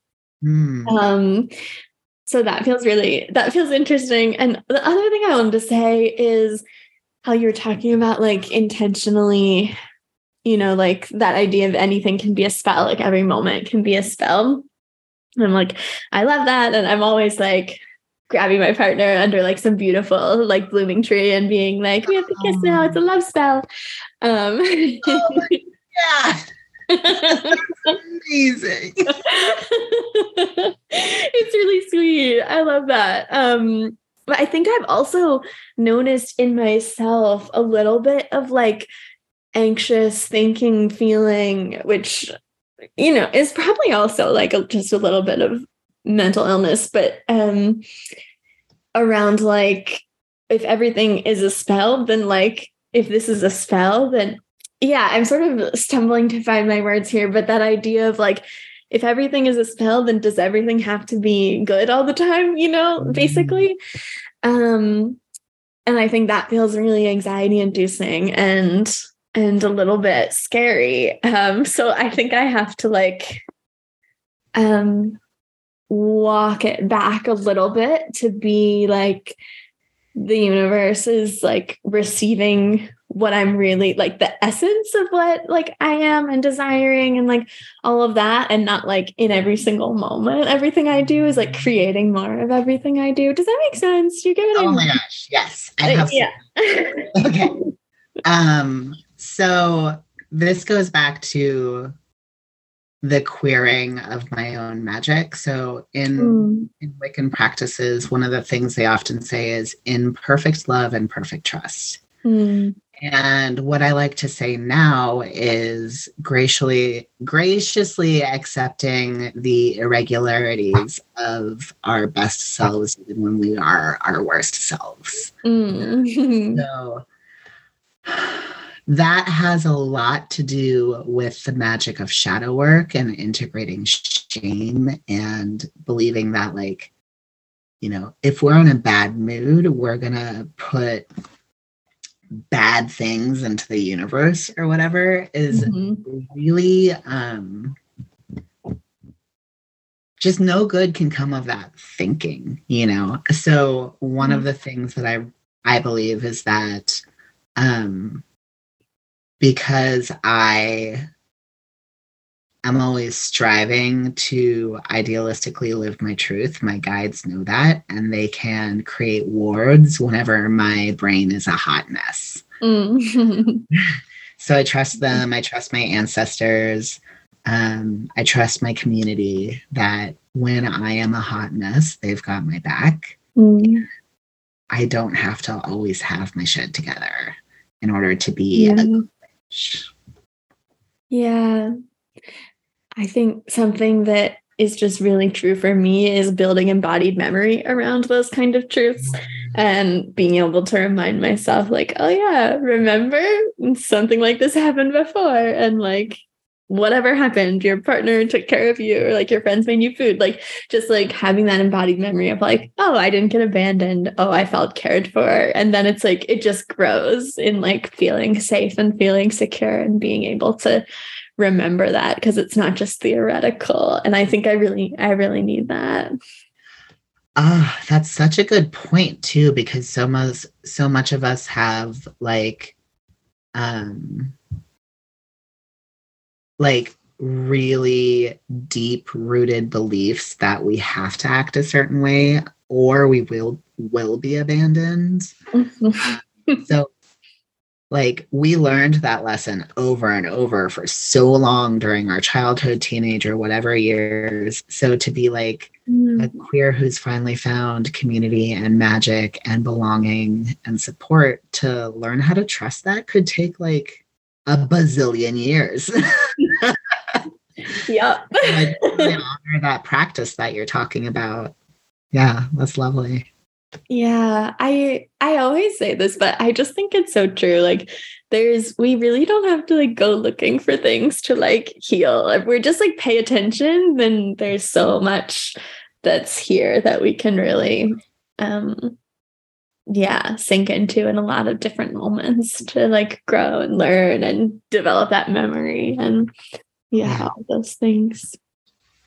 mm. 0.42 0.86
um 0.98 1.48
so 2.24 2.42
that 2.42 2.64
feels 2.64 2.86
really 2.86 3.28
that 3.32 3.52
feels 3.52 3.70
interesting 3.70 4.36
and 4.36 4.62
the 4.68 4.86
other 4.86 5.10
thing 5.10 5.22
i 5.26 5.36
wanted 5.36 5.52
to 5.52 5.60
say 5.60 6.06
is 6.06 6.64
how 7.22 7.32
you're 7.32 7.52
talking 7.52 7.94
about 7.94 8.20
like 8.20 8.50
intentionally 8.50 9.76
you 10.44 10.56
know, 10.56 10.74
like 10.74 11.08
that 11.10 11.34
idea 11.36 11.68
of 11.68 11.74
anything 11.74 12.18
can 12.18 12.34
be 12.34 12.44
a 12.44 12.50
spell, 12.50 12.84
like 12.84 13.00
every 13.00 13.22
moment 13.22 13.68
can 13.68 13.82
be 13.82 13.94
a 13.94 14.02
spell. 14.02 14.64
And 15.36 15.44
I'm 15.44 15.52
like, 15.52 15.76
I 16.10 16.24
love 16.24 16.46
that. 16.46 16.74
And 16.74 16.86
I'm 16.86 17.02
always 17.02 17.38
like 17.38 17.78
grabbing 18.28 18.60
my 18.60 18.72
partner 18.72 19.16
under 19.18 19.42
like 19.42 19.58
some 19.58 19.76
beautiful 19.76 20.44
like 20.44 20.70
blooming 20.70 21.02
tree 21.02 21.32
and 21.32 21.48
being 21.48 21.82
like, 21.82 22.06
we 22.08 22.16
have 22.16 22.26
to 22.26 22.34
kiss 22.44 22.56
now. 22.62 22.82
It's 22.82 22.96
a 22.96 23.00
love 23.00 23.22
spell. 23.22 23.58
Um 24.20 24.60
oh 24.60 25.46
yeah. 25.50 26.40
amazing. 27.86 28.92
it's 30.90 31.54
really 31.54 31.88
sweet. 31.88 32.42
I 32.42 32.62
love 32.62 32.88
that. 32.88 33.28
Um, 33.30 33.96
but 34.26 34.38
I 34.40 34.46
think 34.46 34.68
I've 34.68 34.86
also 34.88 35.42
noticed 35.76 36.34
in 36.38 36.54
myself 36.54 37.50
a 37.52 37.62
little 37.62 38.00
bit 38.00 38.28
of 38.32 38.50
like 38.50 38.88
anxious 39.54 40.26
thinking 40.26 40.88
feeling 40.88 41.80
which 41.84 42.30
you 42.96 43.12
know 43.14 43.28
is 43.32 43.52
probably 43.52 43.92
also 43.92 44.32
like 44.32 44.54
a, 44.54 44.64
just 44.64 44.92
a 44.92 44.98
little 44.98 45.22
bit 45.22 45.40
of 45.40 45.64
mental 46.04 46.46
illness 46.46 46.88
but 46.90 47.20
um 47.28 47.80
around 48.94 49.40
like 49.40 50.00
if 50.48 50.62
everything 50.62 51.18
is 51.18 51.42
a 51.42 51.50
spell 51.50 52.04
then 52.04 52.26
like 52.26 52.68
if 52.92 53.08
this 53.08 53.28
is 53.28 53.42
a 53.42 53.50
spell 53.50 54.10
then 54.10 54.38
yeah 54.80 55.08
i'm 55.10 55.24
sort 55.24 55.42
of 55.42 55.78
stumbling 55.78 56.28
to 56.28 56.42
find 56.42 56.66
my 56.66 56.80
words 56.80 57.08
here 57.08 57.28
but 57.28 57.46
that 57.46 57.62
idea 57.62 58.08
of 58.08 58.18
like 58.18 58.42
if 58.92 59.02
everything 59.04 59.46
is 59.46 59.56
a 59.56 59.64
spell 59.64 60.04
then 60.04 60.20
does 60.20 60.38
everything 60.38 60.78
have 60.78 61.04
to 61.06 61.18
be 61.18 61.64
good 61.64 61.90
all 61.90 62.04
the 62.04 62.12
time 62.12 62.56
you 62.56 62.68
know 62.68 63.00
mm-hmm. 63.00 63.12
basically 63.12 63.76
um 64.42 65.18
and 65.86 65.98
i 65.98 66.06
think 66.06 66.28
that 66.28 66.50
feels 66.50 66.76
really 66.76 67.08
anxiety 67.08 67.58
inducing 67.58 68.32
and 68.32 69.02
and 69.34 69.62
a 69.64 69.68
little 69.68 69.98
bit 69.98 70.32
scary. 70.32 71.22
Um, 71.22 71.64
so 71.64 71.90
I 71.90 72.10
think 72.10 72.32
I 72.32 72.44
have 72.44 72.76
to 72.78 72.88
like 72.88 73.42
um 74.54 75.18
walk 75.88 76.64
it 76.64 76.88
back 76.88 77.26
a 77.26 77.32
little 77.32 77.70
bit 77.70 78.02
to 78.14 78.30
be 78.30 78.86
like 78.86 79.34
the 80.14 80.38
universe 80.38 81.06
is 81.06 81.42
like 81.42 81.78
receiving 81.84 82.88
what 83.14 83.34
I'm 83.34 83.56
really 83.56 83.94
like 83.94 84.18
the 84.18 84.42
essence 84.44 84.94
of 84.94 85.08
what 85.10 85.48
like 85.48 85.76
I 85.80 85.92
am 85.92 86.30
and 86.30 86.42
desiring 86.42 87.18
and 87.18 87.28
like 87.28 87.48
all 87.84 88.02
of 88.02 88.14
that 88.14 88.50
and 88.50 88.64
not 88.64 88.86
like 88.86 89.14
in 89.16 89.30
every 89.30 89.56
single 89.56 89.94
moment 89.94 90.48
everything 90.48 90.88
I 90.88 91.02
do 91.02 91.26
is 91.26 91.36
like 91.36 91.58
creating 91.60 92.12
more 92.12 92.40
of 92.40 92.50
everything 92.50 92.98
I 92.98 93.12
do. 93.12 93.34
Does 93.34 93.46
that 93.46 93.58
make 93.70 93.78
sense? 93.78 94.22
Do 94.22 94.30
you 94.30 94.34
get 94.34 94.44
it? 94.48 94.56
Oh 94.58 94.72
my 94.72 94.86
gosh, 94.86 95.28
yes. 95.30 95.72
I 95.78 95.90
have 95.90 96.10
yeah. 96.12 96.30
okay. 97.26 97.50
Um 98.24 98.94
so 99.16 100.02
this 100.30 100.64
goes 100.64 100.88
back 100.88 101.20
to 101.22 101.92
the 103.02 103.20
queering 103.20 103.98
of 103.98 104.30
my 104.30 104.54
own 104.54 104.84
magic. 104.84 105.34
So 105.34 105.86
in, 105.92 106.18
mm. 106.18 106.68
in 106.80 106.94
Wiccan 107.02 107.32
practices, 107.32 108.10
one 108.10 108.22
of 108.22 108.30
the 108.30 108.42
things 108.42 108.76
they 108.76 108.86
often 108.86 109.20
say 109.20 109.50
is 109.50 109.76
in 109.84 110.14
perfect 110.14 110.68
love 110.68 110.94
and 110.94 111.10
perfect 111.10 111.44
trust. 111.44 111.98
Mm. 112.24 112.74
And 113.02 113.60
what 113.60 113.82
I 113.82 113.92
like 113.92 114.14
to 114.16 114.28
say 114.28 114.56
now 114.56 115.22
is 115.22 116.08
graciously 116.20 117.08
graciously 117.24 118.22
accepting 118.22 119.32
the 119.34 119.78
irregularities 119.78 121.00
of 121.16 121.74
our 121.82 122.06
best 122.06 122.54
selves 122.54 122.96
even 123.00 123.22
when 123.22 123.38
we 123.38 123.56
are 123.56 123.98
our 124.02 124.22
worst 124.22 124.54
selves. 124.54 125.32
Mm. 125.44 126.56
so 126.56 127.04
that 128.86 129.28
has 129.28 129.64
a 129.64 129.72
lot 129.72 130.30
to 130.30 130.42
do 130.42 131.02
with 131.06 131.42
the 131.44 131.52
magic 131.52 132.00
of 132.00 132.10
shadow 132.10 132.54
work 132.54 132.94
and 132.94 133.14
integrating 133.14 133.84
shame 133.84 134.90
and 135.08 135.70
believing 135.84 136.32
that 136.32 136.54
like 136.54 136.92
you 137.80 137.88
know 137.88 138.14
if 138.22 138.42
we're 138.42 138.58
in 138.58 138.68
a 138.68 138.74
bad 138.74 139.16
mood 139.16 139.68
we're 139.68 139.96
gonna 139.96 140.48
put 140.56 141.06
bad 142.50 142.90
things 142.90 143.42
into 143.42 143.66
the 143.68 143.78
universe 143.78 144.50
or 144.56 144.66
whatever 144.66 145.28
is 145.34 145.64
mm-hmm. 145.64 146.20
really 146.34 146.92
um 146.92 147.74
just 150.18 150.40
no 150.40 150.64
good 150.66 150.94
can 150.94 151.10
come 151.10 151.34
of 151.34 151.44
that 151.44 151.70
thinking 151.78 152.62
you 152.68 152.86
know 152.86 153.22
so 153.30 153.96
one 154.00 154.30
mm-hmm. 154.30 154.38
of 154.38 154.44
the 154.44 154.54
things 154.54 154.94
that 154.94 155.06
i 155.06 155.24
i 155.64 155.78
believe 155.78 156.24
is 156.24 156.44
that 156.44 157.02
um 157.56 158.24
because 159.42 160.12
I 160.22 161.08
I'm 162.64 162.80
always 162.80 163.16
striving 163.16 164.12
to 164.14 164.78
idealistically 164.88 165.76
live 165.76 166.00
my 166.00 166.14
truth. 166.14 166.62
My 166.62 166.78
guides 166.78 167.26
know 167.26 167.42
that, 167.44 167.82
and 167.88 168.12
they 168.12 168.28
can 168.28 168.82
create 168.82 169.26
wards 169.26 169.98
whenever 169.98 170.48
my 170.48 170.94
brain 170.96 171.32
is 171.32 171.48
a 171.48 171.52
hot 171.52 171.90
mess. 171.90 172.44
Mm. 172.62 173.66
so 174.38 174.56
I 174.56 174.62
trust 174.62 175.00
them. 175.00 175.32
I 175.32 175.40
trust 175.40 175.72
my 175.72 175.80
ancestors. 175.80 177.00
Um, 177.46 178.08
I 178.16 178.22
trust 178.22 178.62
my 178.62 178.72
community 178.74 179.60
that 179.72 180.14
when 180.34 180.66
I 180.66 180.92
am 180.92 181.14
a 181.14 181.20
hot 181.20 181.52
mess, 181.52 181.96
they've 181.96 182.22
got 182.22 182.46
my 182.46 182.60
back. 182.60 183.18
Mm. 183.36 183.88
I 184.70 184.86
don't 184.86 185.14
have 185.14 185.42
to 185.42 185.60
always 185.64 186.00
have 186.00 186.36
my 186.36 186.44
shit 186.44 186.74
together 186.74 187.36
in 187.82 187.90
order 187.90 188.14
to 188.14 188.30
be 188.30 188.66
yeah. 188.68 188.84
Yeah. 191.08 191.74
I 192.96 193.06
think 193.06 193.50
something 193.50 194.04
that 194.04 194.36
is 194.58 194.76
just 194.76 195.00
really 195.00 195.30
true 195.30 195.54
for 195.54 195.74
me 195.74 196.14
is 196.14 196.30
building 196.30 196.68
embodied 196.68 197.16
memory 197.16 197.66
around 197.66 198.04
those 198.04 198.28
kind 198.30 198.54
of 198.54 198.68
truths 198.68 199.10
mm. 199.10 199.20
and 199.54 200.14
being 200.14 200.36
able 200.36 200.62
to 200.62 200.78
remind 200.78 201.20
myself 201.20 201.70
like 201.70 201.94
oh 201.96 202.08
yeah 202.08 202.54
remember 202.56 203.22
something 203.74 204.20
like 204.20 204.38
this 204.38 204.54
happened 204.54 204.92
before 204.92 205.36
and 205.36 205.80
like 205.80 206.18
whatever 206.68 207.14
happened 207.14 207.62
your 207.62 207.82
partner 207.82 208.24
took 208.24 208.46
care 208.46 208.70
of 208.70 208.80
you 208.80 209.06
or 209.06 209.12
like 209.12 209.30
your 209.30 209.42
friends 209.42 209.66
made 209.66 209.82
you 209.82 209.94
food 209.94 210.18
like 210.20 210.42
just 210.70 210.88
like 210.88 211.12
having 211.12 211.44
that 211.46 211.60
embodied 211.60 211.98
memory 211.98 212.30
of 212.30 212.40
like 212.40 212.70
oh 212.78 212.94
i 212.94 213.10
didn't 213.10 213.32
get 213.32 213.42
abandoned. 213.42 214.14
Oh 214.16 214.30
i 214.30 214.46
felt 214.46 214.74
cared 214.74 215.12
for. 215.12 215.28
And 215.54 215.74
then 215.74 215.86
it's 215.86 216.04
like 216.04 216.24
it 216.28 216.40
just 216.40 216.68
grows 216.68 217.36
in 217.36 217.60
like 217.60 217.94
feeling 217.94 218.38
safe 218.40 218.78
and 218.78 218.96
feeling 218.96 219.30
secure 219.30 219.80
and 219.80 220.00
being 220.00 220.24
able 220.24 220.54
to 220.54 220.86
remember 221.38 221.90
that 221.90 222.16
because 222.16 222.38
it's 222.38 222.56
not 222.56 222.74
just 222.74 223.00
theoretical. 223.00 224.00
And 224.04 224.14
i 224.14 224.24
think 224.24 224.46
i 224.46 224.52
really 224.52 224.94
i 224.98 225.10
really 225.10 225.42
need 225.42 225.68
that. 225.68 226.12
Ah 227.34 227.76
oh, 227.80 227.84
that's 227.88 228.10
such 228.10 228.38
a 228.38 228.44
good 228.44 228.72
point 228.72 229.22
too 229.22 229.52
because 229.52 229.88
so 229.88 230.06
much 230.06 230.46
so 230.64 230.88
much 230.88 231.12
of 231.12 231.24
us 231.24 231.46
have 231.46 232.06
like 232.20 232.76
um 233.54 234.34
like 236.58 236.94
really 237.18 238.38
deep 238.68 239.14
rooted 239.14 239.70
beliefs 239.70 240.34
that 240.36 240.64
we 240.64 240.76
have 240.76 241.16
to 241.16 241.28
act 241.28 241.56
a 241.56 241.62
certain 241.62 242.00
way 242.00 242.42
or 242.68 243.06
we 243.08 243.22
will 243.22 243.62
will 243.78 244.16
be 244.16 244.36
abandoned. 244.36 245.32
So 246.66 246.90
like 247.92 248.26
we 248.30 248.56
learned 248.56 248.94
that 248.94 249.22
lesson 249.22 249.66
over 249.76 250.10
and 250.10 250.26
over 250.26 250.70
for 250.70 250.86
so 250.86 251.30
long 251.30 251.78
during 251.78 252.10
our 252.10 252.22
childhood 252.22 252.80
teenager 252.80 253.36
whatever 253.36 253.76
years. 253.76 254.64
So 254.68 254.96
to 254.96 255.10
be 255.10 255.28
like 255.28 255.70
mm. 255.86 256.24
a 256.24 256.28
queer 256.46 256.72
who's 256.72 256.98
finally 256.98 257.36
found 257.36 257.92
community 257.92 258.50
and 258.50 258.78
magic 258.78 259.38
and 259.44 259.62
belonging 259.62 260.56
and 260.64 260.80
support 260.80 261.42
to 261.52 261.90
learn 261.90 262.18
how 262.18 262.32
to 262.32 262.46
trust 262.46 262.84
that 262.84 263.08
could 263.08 263.26
take 263.26 263.60
like 263.60 264.06
a 264.46 264.56
bazillion 264.56 265.36
years. 265.36 265.90
Yep 267.86 268.26
I 268.34 268.74
honor 268.82 269.60
that 269.60 269.84
practice 269.84 270.36
that 270.36 270.54
you're 270.54 270.64
talking 270.64 271.06
about. 271.06 271.54
Yeah 272.10 272.46
that's 272.54 272.78
lovely 272.78 273.31
yeah, 273.88 274.54
I 274.58 275.08
I 275.20 275.36
always 275.38 275.76
say 275.78 275.94
this, 275.94 276.16
but 276.16 276.40
I 276.40 276.52
just 276.52 276.74
think 276.74 276.94
it's 276.94 277.12
so 277.12 277.26
true. 277.26 277.60
Like 277.60 277.90
there's 278.30 278.74
we 278.78 278.96
really 278.96 279.24
don't 279.24 279.48
have 279.48 279.66
to 279.66 279.76
like 279.76 279.94
go 279.94 280.10
looking 280.14 280.58
for 280.58 280.76
things 280.76 281.20
to 281.22 281.34
like 281.34 281.72
heal. 281.76 282.28
If 282.28 282.44
we're 282.44 282.58
just 282.58 282.80
like 282.80 282.96
pay 282.96 283.18
attention, 283.18 283.96
then 283.96 284.34
there's 284.38 284.68
so 284.68 285.00
much 285.00 285.54
that's 286.02 286.36
here 286.38 286.80
that 286.80 287.00
we 287.00 287.14
can 287.14 287.36
really 287.36 287.92
um 288.38 288.98
yeah, 289.86 290.36
sink 290.36 290.70
into 290.70 291.08
in 291.08 291.18
a 291.18 291.24
lot 291.24 291.48
of 291.48 291.60
different 291.60 291.94
moments 291.94 292.62
to 292.64 292.86
like 292.86 293.22
grow 293.26 293.60
and 293.60 293.76
learn 293.78 294.22
and 294.22 294.60
develop 294.70 295.10
that 295.10 295.30
memory 295.30 295.96
and 295.98 296.30
yeah, 296.90 297.28
all 297.28 297.44
those 297.48 297.74
things. 297.74 298.34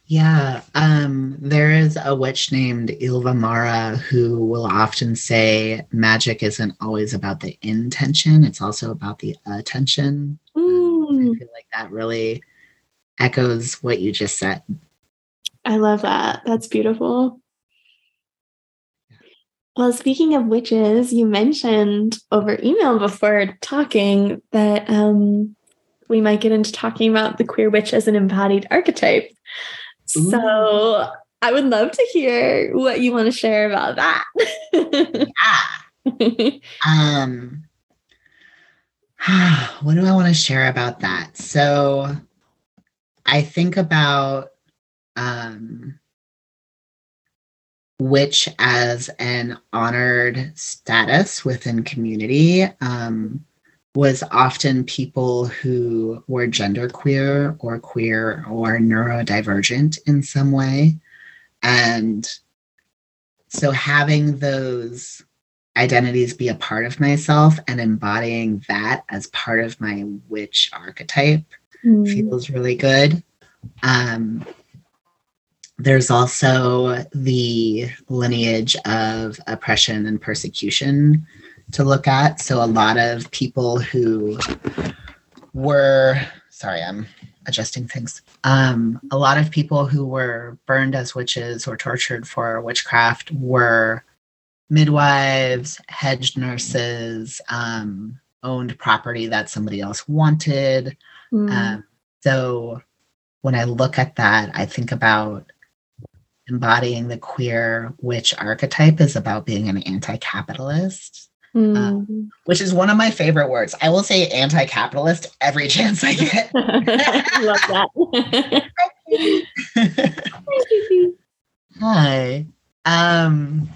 Yeah, 0.07 0.61
um, 0.75 1.35
there 1.39 1.71
is 1.71 1.97
a 2.03 2.15
witch 2.15 2.51
named 2.51 2.91
Ylva 3.01 3.33
Mara 3.33 3.97
who 3.97 4.45
will 4.45 4.65
often 4.65 5.15
say 5.15 5.85
magic 5.91 6.43
isn't 6.43 6.75
always 6.79 7.15
about 7.15 7.39
the 7.39 7.57
intention, 7.63 8.43
it's 8.43 8.61
also 8.61 8.91
about 8.91 9.19
the 9.19 9.35
attention. 9.47 10.37
Mm. 10.55 11.35
I 11.35 11.39
feel 11.39 11.47
like 11.53 11.67
that 11.73 11.91
really 11.91 12.43
echoes 13.19 13.81
what 13.81 13.99
you 13.99 14.11
just 14.11 14.37
said. 14.37 14.61
I 15.65 15.77
love 15.77 16.03
that. 16.03 16.43
That's 16.45 16.67
beautiful. 16.67 17.39
Well, 19.75 19.91
speaking 19.91 20.35
of 20.35 20.45
witches, 20.45 21.11
you 21.11 21.25
mentioned 21.25 22.19
over 22.31 22.59
email 22.63 22.99
before 22.99 23.57
talking 23.61 24.41
that 24.51 24.89
um, 24.89 25.55
we 26.07 26.21
might 26.21 26.41
get 26.41 26.51
into 26.51 26.71
talking 26.71 27.09
about 27.09 27.37
the 27.37 27.43
queer 27.43 27.69
witch 27.69 27.93
as 27.93 28.07
an 28.07 28.15
embodied 28.15 28.67
archetype. 28.69 29.31
So 30.05 31.11
I 31.41 31.51
would 31.51 31.65
love 31.65 31.91
to 31.91 32.07
hear 32.11 32.75
what 32.75 33.01
you 33.01 33.11
want 33.11 33.25
to 33.25 33.31
share 33.31 33.69
about 33.69 33.95
that. 33.97 34.25
yeah. 36.19 36.49
um 36.85 37.63
what 39.81 39.95
do 39.95 40.05
I 40.05 40.11
want 40.11 40.27
to 40.27 40.33
share 40.33 40.67
about 40.67 40.99
that? 40.99 41.35
So 41.35 42.15
I 43.25 43.41
think 43.41 43.77
about 43.77 44.49
um 45.15 45.99
witch 47.99 48.49
as 48.59 49.09
an 49.19 49.57
honored 49.71 50.51
status 50.57 51.45
within 51.45 51.83
community. 51.83 52.63
Um 52.81 53.45
was 53.95 54.23
often 54.31 54.83
people 54.83 55.45
who 55.45 56.21
were 56.27 56.47
genderqueer 56.47 57.55
or 57.59 57.79
queer 57.79 58.45
or 58.49 58.77
neurodivergent 58.77 59.97
in 60.05 60.21
some 60.21 60.51
way. 60.51 60.97
And 61.63 62.29
so 63.47 63.71
having 63.71 64.37
those 64.37 65.23
identities 65.77 66.33
be 66.33 66.49
a 66.49 66.55
part 66.55 66.85
of 66.85 66.99
myself 66.99 67.57
and 67.67 67.79
embodying 67.79 68.63
that 68.67 69.03
as 69.09 69.27
part 69.27 69.61
of 69.61 69.79
my 69.79 70.05
witch 70.27 70.69
archetype 70.73 71.45
mm. 71.83 72.05
feels 72.05 72.49
really 72.49 72.75
good. 72.75 73.23
Um, 73.81 74.45
there's 75.77 76.09
also 76.09 77.05
the 77.13 77.89
lineage 78.09 78.75
of 78.85 79.39
oppression 79.47 80.05
and 80.05 80.21
persecution 80.21 81.25
to 81.71 81.83
look 81.83 82.07
at. 82.07 82.39
So 82.39 82.63
a 82.63 82.65
lot 82.65 82.97
of 82.97 83.29
people 83.31 83.79
who 83.79 84.37
were 85.53 86.19
sorry, 86.55 86.81
I'm 86.81 87.05
adjusting 87.47 87.87
things. 87.87 88.21
Um, 88.45 88.99
a 89.11 89.17
lot 89.17 89.37
of 89.37 89.51
people 89.51 89.85
who 89.85 90.05
were 90.05 90.57
burned 90.65 90.95
as 90.95 91.13
witches 91.13 91.67
or 91.67 91.75
tortured 91.75 92.27
for 92.27 92.61
witchcraft 92.61 93.31
were 93.31 94.03
midwives, 94.69 95.79
hedge 95.87 96.37
nurses, 96.37 97.41
um, 97.49 98.19
owned 98.41 98.77
property 98.79 99.27
that 99.27 99.49
somebody 99.49 99.81
else 99.81 100.07
wanted. 100.07 100.95
Mm. 101.33 101.51
Um, 101.51 101.83
so 102.21 102.81
when 103.41 103.53
I 103.53 103.65
look 103.65 103.99
at 103.99 104.15
that, 104.15 104.51
I 104.53 104.65
think 104.65 104.91
about 104.91 105.51
embodying 106.47 107.09
the 107.09 107.17
queer 107.17 107.93
witch 108.01 108.33
archetype 108.37 109.01
is 109.01 109.15
about 109.15 109.45
being 109.45 109.67
an 109.67 109.79
anti-capitalist 109.79 111.24
Mm. 111.55 111.77
Um, 111.77 112.31
which 112.45 112.59
is 112.59 112.73
one 112.73 112.89
of 112.89 112.97
my 112.97 113.09
favorite 113.09 113.49
words. 113.49 113.73
I 113.81 113.89
will 113.89 114.03
say 114.03 114.27
anti 114.27 114.65
capitalist 114.65 115.35
every 115.39 115.67
chance 115.69 116.03
I 116.03 116.13
get. 116.13 116.53
Love 116.53 117.61
that. 117.69 117.89
Hi. 121.79 122.45
Um, 122.83 123.69